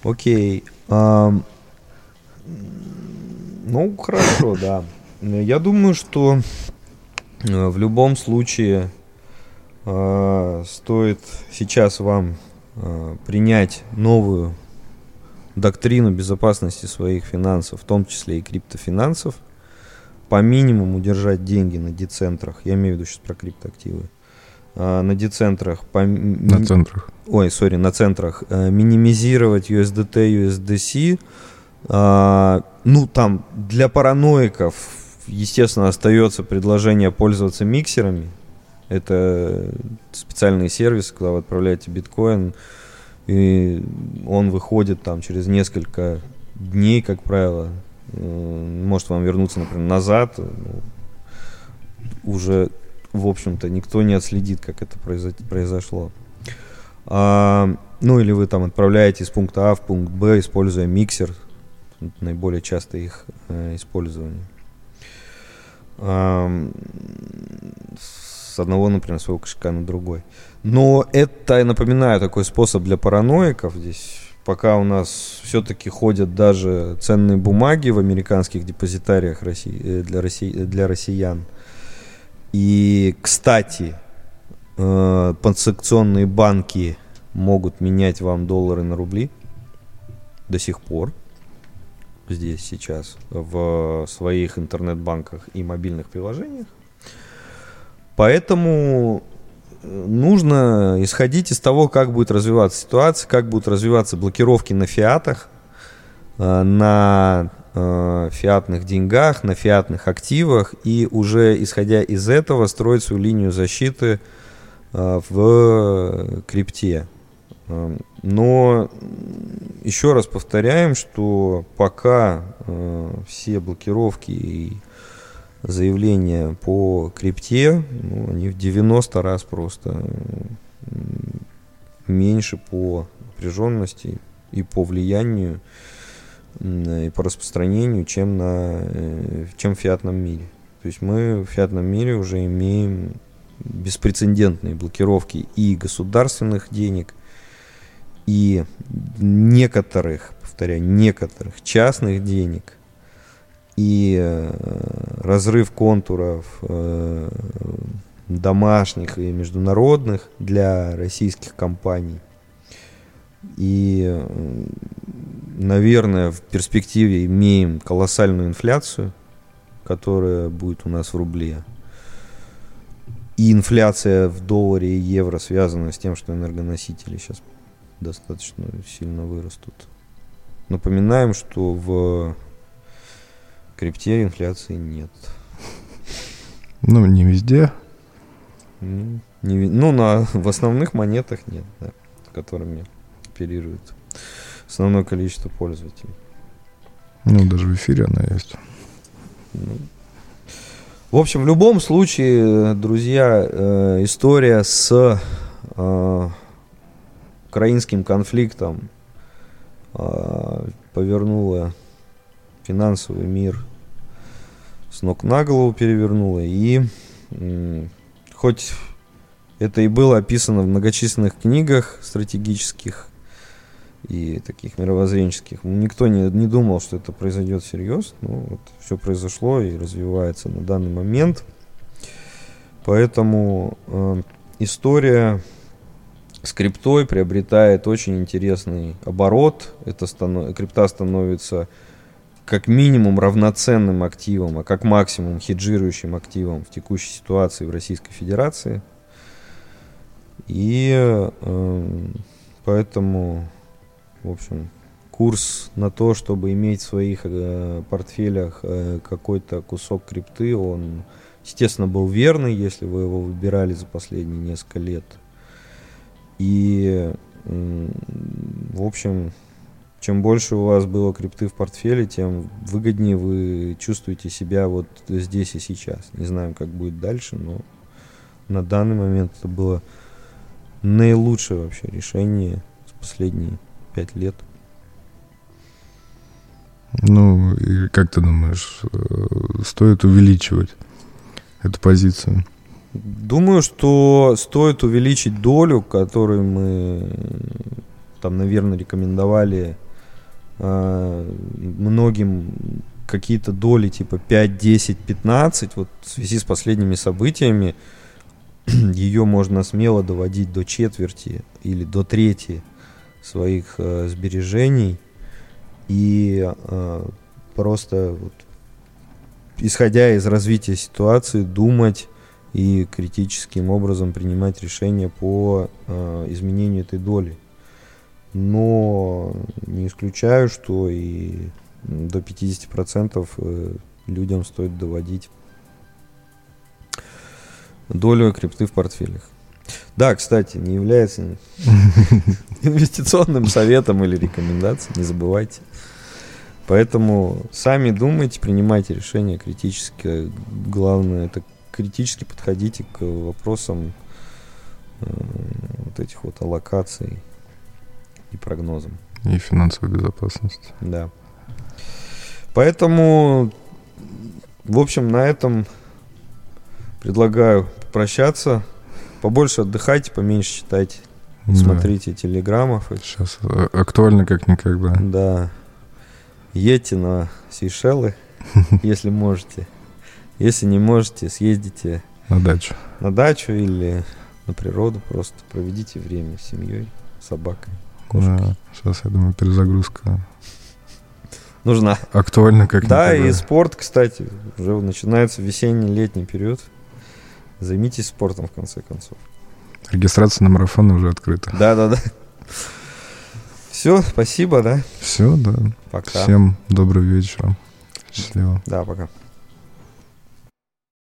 Окей. 0.03 0.63
А, 0.87 1.33
ну, 3.65 3.97
хорошо, 3.97 4.55
да. 4.55 4.83
Я 5.21 5.59
думаю, 5.59 5.93
что 5.93 6.39
э, 7.43 7.67
в 7.67 7.77
любом 7.77 8.15
случае 8.15 8.89
стоит 10.65 11.19
сейчас 11.51 11.99
вам 11.99 12.35
э, 12.75 13.15
принять 13.25 13.83
новую 13.91 14.55
доктрину 15.55 16.11
безопасности 16.11 16.85
своих 16.85 17.25
финансов, 17.25 17.81
в 17.81 17.83
том 17.83 18.05
числе 18.05 18.39
и 18.39 18.41
криптофинансов, 18.41 19.35
по 20.29 20.41
минимуму 20.41 20.99
держать 20.99 21.43
деньги 21.43 21.77
на 21.77 21.91
децентрах, 21.91 22.61
я 22.63 22.75
имею 22.75 22.95
в 22.95 22.97
виду 22.99 23.05
сейчас 23.05 23.19
про 23.19 23.35
криптоактивы, 23.35 24.03
э, 24.75 25.01
на 25.01 25.15
децентрах, 25.15 25.83
по, 25.85 26.05
на 26.05 26.65
центрах. 26.65 27.09
Ой, 27.27 27.49
сори, 27.51 27.75
на 27.75 27.91
центрах, 27.91 28.43
э, 28.49 28.69
минимизировать 28.69 29.69
USDT, 29.69 30.47
USDC, 30.47 31.19
ну 32.83 33.07
там 33.07 33.45
для 33.55 33.87
параноиков, 33.87 34.75
естественно, 35.27 35.87
остается 35.87 36.43
предложение 36.43 37.09
пользоваться 37.09 37.63
миксерами, 37.63 38.29
это 38.89 39.71
специальный 40.11 40.69
сервис, 40.69 41.11
когда 41.11 41.31
вы 41.31 41.39
отправляете 41.39 41.91
биткоин, 41.91 42.53
и 43.27 43.83
он 44.27 44.49
выходит 44.49 45.01
там 45.03 45.21
через 45.21 45.47
несколько 45.47 46.19
дней, 46.55 47.01
как 47.01 47.21
правило, 47.21 47.69
э, 48.11 48.81
может 48.83 49.09
вам 49.09 49.23
вернуться, 49.23 49.59
например, 49.59 49.87
назад, 49.87 50.39
уже, 52.23 52.69
в 53.13 53.27
общем-то, 53.27 53.69
никто 53.69 54.01
не 54.01 54.15
отследит, 54.15 54.61
как 54.61 54.81
это 54.81 54.97
произошло. 54.99 56.11
А, 57.05 57.75
ну, 58.01 58.19
или 58.19 58.31
вы 58.31 58.47
там 58.47 58.63
отправляете 58.63 59.23
из 59.23 59.29
пункта 59.29 59.71
А 59.71 59.75
в 59.75 59.81
пункт 59.81 60.11
Б, 60.11 60.39
используя 60.39 60.85
миксер, 60.85 61.33
наиболее 62.21 62.61
часто 62.61 62.97
их 62.97 63.25
э, 63.47 63.75
использование. 63.75 64.43
А, 65.97 66.49
с 68.49 68.59
одного, 68.59 68.89
например, 68.89 69.19
своего 69.19 69.39
кошелька 69.39 69.71
на 69.71 69.85
другой. 69.85 70.23
Но 70.63 71.05
это, 71.13 71.59
я 71.59 71.65
напоминаю, 71.65 72.19
такой 72.19 72.45
способ 72.45 72.83
для 72.83 72.97
параноиков. 72.97 73.75
Здесь 73.75 74.19
пока 74.45 74.77
у 74.77 74.83
нас 74.83 75.41
все-таки 75.43 75.89
ходят 75.89 76.35
даже 76.35 76.97
ценные 76.99 77.37
бумаги 77.37 77.89
в 77.89 77.99
американских 77.99 78.65
депозитариях 78.65 79.43
России, 79.43 79.79
э, 79.83 80.01
для, 80.01 80.21
России, 80.21 80.51
для 80.51 80.87
россиян. 80.87 81.45
И, 82.51 83.15
кстати, 83.21 83.95
э, 84.77 85.33
подсекционные 85.41 86.25
банки 86.25 86.97
могут 87.33 87.79
менять 87.79 88.21
вам 88.21 88.47
доллары 88.47 88.83
на 88.83 88.95
рубли 88.95 89.29
до 90.47 90.57
сих 90.57 90.81
пор 90.81 91.13
здесь 92.33 92.63
сейчас 92.63 93.17
в 93.29 94.05
своих 94.07 94.57
интернет-банках 94.57 95.49
и 95.53 95.63
мобильных 95.63 96.09
приложениях. 96.09 96.67
Поэтому 98.19 99.23
э, 99.81 99.87
нужно 99.87 100.97
исходить 100.99 101.53
из 101.53 101.61
того, 101.61 101.87
как 101.87 102.11
будет 102.11 102.31
развиваться 102.31 102.81
ситуация, 102.81 103.29
как 103.29 103.47
будут 103.47 103.69
развиваться 103.69 104.17
блокировки 104.17 104.73
на 104.73 104.87
фиатах, 104.87 105.47
э, 106.37 106.63
на 106.63 107.49
э, 107.73 108.29
фиатных 108.33 108.83
деньгах, 108.83 109.45
на 109.45 109.55
фиатных 109.55 110.09
активах, 110.09 110.75
и 110.83 111.07
уже 111.09 111.63
исходя 111.63 112.01
из 112.01 112.27
этого 112.27 112.67
строить 112.67 113.03
свою 113.03 113.23
линию 113.23 113.53
защиты 113.53 114.19
в 114.91 116.41
крипте. 116.45 117.07
Но 118.21 118.89
еще 119.83 120.11
раз 120.11 120.25
повторяем, 120.25 120.93
что 120.93 121.63
пока 121.77 122.43
все 123.27 123.61
блокировки 123.61 124.31
и 124.31 124.77
заявления 125.63 126.55
по 126.61 127.11
крипте, 127.15 127.83
ну, 128.03 128.31
они 128.31 128.49
в 128.49 128.57
90 128.57 129.21
раз 129.21 129.43
просто 129.43 130.03
меньше 132.07 132.57
по 132.57 133.07
напряженности 133.19 134.19
и 134.51 134.63
по 134.63 134.83
влиянию 134.83 135.61
и 136.59 137.11
по 137.15 137.23
распространению, 137.23 138.05
чем, 138.05 138.37
на, 138.37 138.79
э, 138.81 139.45
чем 139.55 139.75
в 139.75 139.79
фиатном 139.79 140.15
мире. 140.15 140.45
То 140.81 140.87
есть 140.87 141.01
мы 141.01 141.41
в 141.41 141.45
фиатном 141.45 141.85
мире 141.85 142.15
уже 142.15 142.43
имеем 142.45 143.13
беспрецедентные 143.59 144.75
блокировки 144.75 145.47
и 145.55 145.75
государственных 145.75 146.69
денег, 146.71 147.13
и 148.25 148.63
некоторых, 149.19 150.33
повторяю, 150.41 150.81
некоторых 150.81 151.61
частных 151.61 152.23
денег, 152.23 152.73
и 153.79 154.17
э, 154.19 155.21
разрыв 155.21 155.71
контуров 155.71 156.59
э, 156.63 157.29
домашних 158.27 159.17
и 159.17 159.31
международных 159.31 160.29
для 160.37 160.97
российских 160.97 161.55
компаний. 161.55 162.19
И, 163.55 164.03
э, 164.05 164.65
наверное, 165.57 166.29
в 166.29 166.41
перспективе 166.41 167.23
имеем 167.23 167.79
колоссальную 167.79 168.49
инфляцию, 168.49 169.13
которая 169.85 170.49
будет 170.49 170.81
у 170.83 170.89
нас 170.89 171.13
в 171.13 171.15
рубле. 171.15 171.63
И 173.37 173.53
инфляция 173.53 174.27
в 174.27 174.45
долларе 174.45 174.89
и 174.89 174.99
евро 174.99 175.39
связана 175.39 175.93
с 175.93 175.97
тем, 175.97 176.17
что 176.17 176.33
энергоносители 176.33 177.15
сейчас 177.15 177.41
достаточно 178.01 178.65
сильно 178.85 179.23
вырастут. 179.23 179.87
Напоминаем, 180.67 181.33
что 181.33 181.73
в 181.73 182.35
крипте 183.79 184.23
инфляции 184.23 184.75
нет. 184.75 185.09
Ну, 186.81 187.05
не 187.05 187.23
везде. 187.23 187.71
Не, 188.81 189.21
ну 189.41 189.93
на, 189.93 190.27
в 190.33 190.47
основных 190.49 190.93
монетах 190.93 191.39
нет, 191.47 191.63
да, 191.79 191.91
которыми 192.33 192.83
оперирует 193.25 193.79
основное 194.67 195.05
количество 195.05 195.47
пользователей. 195.47 196.13
Ну, 197.23 197.45
даже 197.45 197.67
в 197.67 197.73
эфире 197.75 198.05
она 198.05 198.21
есть. 198.33 198.53
Ну. 199.53 199.77
В 201.11 201.17
общем, 201.17 201.43
в 201.43 201.47
любом 201.47 201.79
случае, 201.79 202.73
друзья, 202.73 203.47
э, 203.49 204.03
история 204.03 204.63
с 204.63 205.19
э, 205.75 206.29
украинским 207.47 208.03
конфликтом 208.03 208.89
э, 209.93 210.67
повернула 210.93 211.73
финансовый 212.69 213.25
мир 213.25 213.65
с 214.91 215.01
ног 215.01 215.23
на 215.23 215.43
голову 215.43 215.73
перевернула. 215.73 216.41
И 216.41 216.83
хоть 218.35 218.73
это 219.57 219.81
и 219.81 219.87
было 219.87 220.17
описано 220.17 220.61
в 220.61 220.67
многочисленных 220.67 221.35
книгах 221.35 221.97
стратегических 222.03 223.07
и 224.07 224.39
таких 224.39 224.77
мировоззренческих, 224.77 225.63
никто 225.63 226.07
не, 226.07 226.29
не 226.29 226.45
думал, 226.45 226.79
что 226.79 226.97
это 226.97 227.11
произойдет 227.11 227.63
всерьез. 227.63 228.13
Ну, 228.21 228.45
вот 228.47 228.59
все 228.79 228.97
произошло 228.99 229.59
и 229.61 229.75
развивается 229.75 230.47
на 230.47 230.61
данный 230.61 230.91
момент. 230.91 231.43
Поэтому 232.85 233.79
э, 233.87 234.21
история 234.59 235.41
с 236.43 236.53
криптой 236.53 237.07
приобретает 237.07 237.87
очень 237.87 238.19
интересный 238.19 238.95
оборот. 239.05 239.73
Это 239.85 240.05
станов... 240.05 240.55
крипта 240.55 240.87
становится 240.87 241.67
как 242.49 242.67
минимум 242.67 243.19
равноценным 243.19 244.01
активом, 244.01 244.57
а 244.57 244.63
как 244.63 244.83
максимум 244.83 245.39
хеджирующим 245.39 246.15
активом 246.15 246.65
в 246.65 246.69
текущей 246.71 247.11
ситуации 247.11 247.65
в 247.65 247.69
Российской 247.69 248.11
Федерации. 248.11 248.81
И 250.47 250.91
э, 250.95 252.07
поэтому, 252.65 253.47
в 254.23 254.31
общем, 254.31 254.69
курс 255.11 255.69
на 255.75 255.91
то, 255.91 256.15
чтобы 256.15 256.51
иметь 256.53 256.81
в 256.81 256.87
своих 256.87 257.21
э, 257.23 257.83
портфелях 257.87 258.61
э, 258.63 258.99
какой-то 259.07 259.61
кусок 259.61 260.05
крипты, 260.05 260.57
он, 260.57 261.03
естественно, 261.45 261.87
был 261.87 262.07
верный, 262.07 262.55
если 262.55 262.85
вы 262.85 263.01
его 263.01 263.21
выбирали 263.21 263.73
за 263.73 263.85
последние 263.85 264.41
несколько 264.41 264.79
лет. 264.79 265.05
И 266.39 267.13
М, 267.45 267.91
В 268.73 268.83
общем, 268.83 269.31
чем 269.99 270.21
больше 270.21 270.55
у 270.55 270.65
вас 270.65 270.85
было 270.85 271.13
крипты 271.13 271.47
в 271.47 271.53
портфеле, 271.53 272.05
тем 272.05 272.49
выгоднее 272.61 273.17
вы 273.17 273.75
чувствуете 273.79 274.29
себя 274.29 274.67
вот 274.67 274.87
здесь 275.07 275.55
и 275.55 275.59
сейчас. 275.59 276.09
Не 276.13 276.25
знаем, 276.25 276.53
как 276.53 276.69
будет 276.69 276.99
дальше, 276.99 277.35
но 277.35 277.59
на 278.47 278.63
данный 278.63 278.95
момент 278.95 279.33
это 279.37 279.47
было 279.47 279.81
наилучшее 280.81 281.61
вообще 281.61 281.87
решение 281.87 282.63
с 282.87 282.91
последние 282.99 283.59
пять 283.93 284.15
лет. 284.15 284.35
Ну, 287.01 287.53
и 287.55 287.87
как 287.89 288.09
ты 288.09 288.21
думаешь, 288.21 288.81
э, 288.91 289.61
стоит 289.63 290.03
увеличивать 290.03 290.75
эту 291.61 291.79
позицию? 291.79 292.43
Думаю, 292.93 293.61
что 293.61 294.35
стоит 294.37 294.83
увеличить 294.83 295.39
долю, 295.39 295.81
которую 295.81 296.43
мы 296.43 297.13
там, 298.21 298.37
наверное, 298.37 298.77
рекомендовали 298.77 299.77
э, 300.59 301.33
многим 301.57 302.83
какие-то 303.07 303.51
доли 303.51 303.89
типа 303.89 304.19
5, 304.19 304.57
10, 304.57 304.97
15. 304.97 305.75
Вот 305.75 305.89
в 306.01 306.09
связи 306.09 306.39
с 306.39 306.43
последними 306.43 306.95
событиями 306.95 307.75
ее 308.67 309.25
можно 309.25 309.63
смело 309.63 310.03
доводить 310.03 310.53
до 310.53 310.63
четверти 310.63 311.41
или 311.63 311.83
до 311.83 312.03
трети 312.03 312.61
своих 313.21 313.75
э, 313.77 314.07
сбережений 314.07 314.97
и 315.87 316.47
э, 316.47 317.05
просто 317.55 318.11
вот, 318.11 318.33
исходя 319.57 320.15
из 320.15 320.25
развития 320.25 320.75
ситуации 320.75 321.41
думать 321.41 322.07
и 322.53 322.87
критическим 322.89 323.69
образом 323.69 324.13
принимать 324.13 324.61
решения 324.63 325.09
по 325.09 325.69
э, 325.87 326.27
изменению 326.29 326.83
этой 326.83 326.99
доли. 326.99 327.37
Но 328.33 329.35
не 329.65 329.87
исключаю, 329.87 330.49
что 330.49 330.89
и 330.89 331.49
до 331.83 332.19
50% 332.19 333.27
э, 333.37 333.75
людям 334.07 334.45
стоит 334.45 334.77
доводить 334.77 335.29
долю 337.89 338.31
крипты 338.33 338.65
в 338.65 338.71
портфелях. 338.71 339.29
Да, 339.95 340.15
кстати, 340.15 340.57
не 340.57 340.75
является 340.75 341.37
инвестиционным 342.61 343.45
советом 343.45 344.03
или 344.03 344.15
рекомендацией, 344.15 344.97
не 344.97 345.03
забывайте. 345.03 345.61
Поэтому 346.67 347.47
сами 347.51 347.91
думайте, 347.91 348.39
принимайте 348.39 348.93
решения 348.93 349.37
критически. 349.37 350.31
Главное, 350.67 351.25
это 351.25 351.43
критически 351.71 352.25
подходите 352.25 352.85
к 352.93 353.01
вопросам 353.01 353.93
э, 355.01 355.05
вот 355.85 355.99
этих 355.99 356.23
вот 356.23 356.41
аллокаций 356.41 357.19
и 358.31 358.37
прогнозам. 358.37 358.97
И 359.25 359.37
финансовой 359.37 359.89
безопасности. 359.93 360.69
Да. 360.81 361.09
Поэтому, 362.53 363.51
в 364.63 364.79
общем, 364.79 365.07
на 365.09 365.25
этом 365.27 365.65
предлагаю 367.01 367.65
попрощаться. 367.81 368.63
Побольше 369.21 369.61
отдыхайте, 369.61 370.11
поменьше 370.11 370.59
читайте, 370.59 370.99
Да. 371.45 371.55
смотрите 371.55 372.13
телеграммов. 372.13 372.91
Сейчас 373.03 373.37
э, 373.43 373.67
актуально 373.73 374.25
как 374.25 374.47
никогда. 374.47 374.95
Да. 374.99 375.49
Едьте 376.53 376.95
на 376.95 377.27
Сейшелы, 377.49 378.15
если 378.83 379.09
можете. 379.09 379.67
Если 380.39 380.65
не 380.65 380.79
можете, 380.79 381.29
съездите 381.29 382.01
На 382.29 382.39
дачу. 382.39 382.73
на 383.01 383.13
дачу 383.13 383.51
или 383.51 384.03
на 384.47 384.53
природу, 384.53 385.01
просто 385.09 385.35
проведите 385.51 385.99
время 385.99 386.37
с 386.37 386.43
семьей, 386.49 386.87
с 387.19 387.27
собакой. 387.27 387.73
Кошкой. 388.09 388.37
Да. 388.37 388.55
Сейчас, 388.73 389.01
я 389.05 389.11
думаю, 389.11 389.33
перезагрузка 389.33 390.19
Нужна. 391.63 391.97
актуальна 392.13 392.67
как 392.67 392.87
Да, 392.87 393.11
никогда. 393.13 393.29
и 393.29 393.33
спорт, 393.33 393.75
кстати, 393.75 394.27
уже 394.57 394.71
начинается 394.81 395.41
весенний-летний 395.41 396.25
период. 396.25 396.59
Займитесь 397.59 398.07
спортом, 398.07 398.47
в 398.47 398.51
конце 398.51 398.81
концов. 398.81 399.17
Регистрация 399.91 400.43
на 400.45 400.49
марафон 400.49 400.91
уже 400.91 401.09
открыта. 401.09 401.51
Да-да-да. 401.57 401.97
Все, 403.71 404.01
спасибо, 404.01 404.61
да? 404.61 404.81
Все, 404.99 405.35
да. 405.37 405.53
Пока. 405.91 406.23
Всем 406.23 406.57
доброго 406.69 407.03
вечера. 407.03 407.55
Счастливо. 408.11 408.61
Да, 408.65 408.83
пока. 408.83 409.07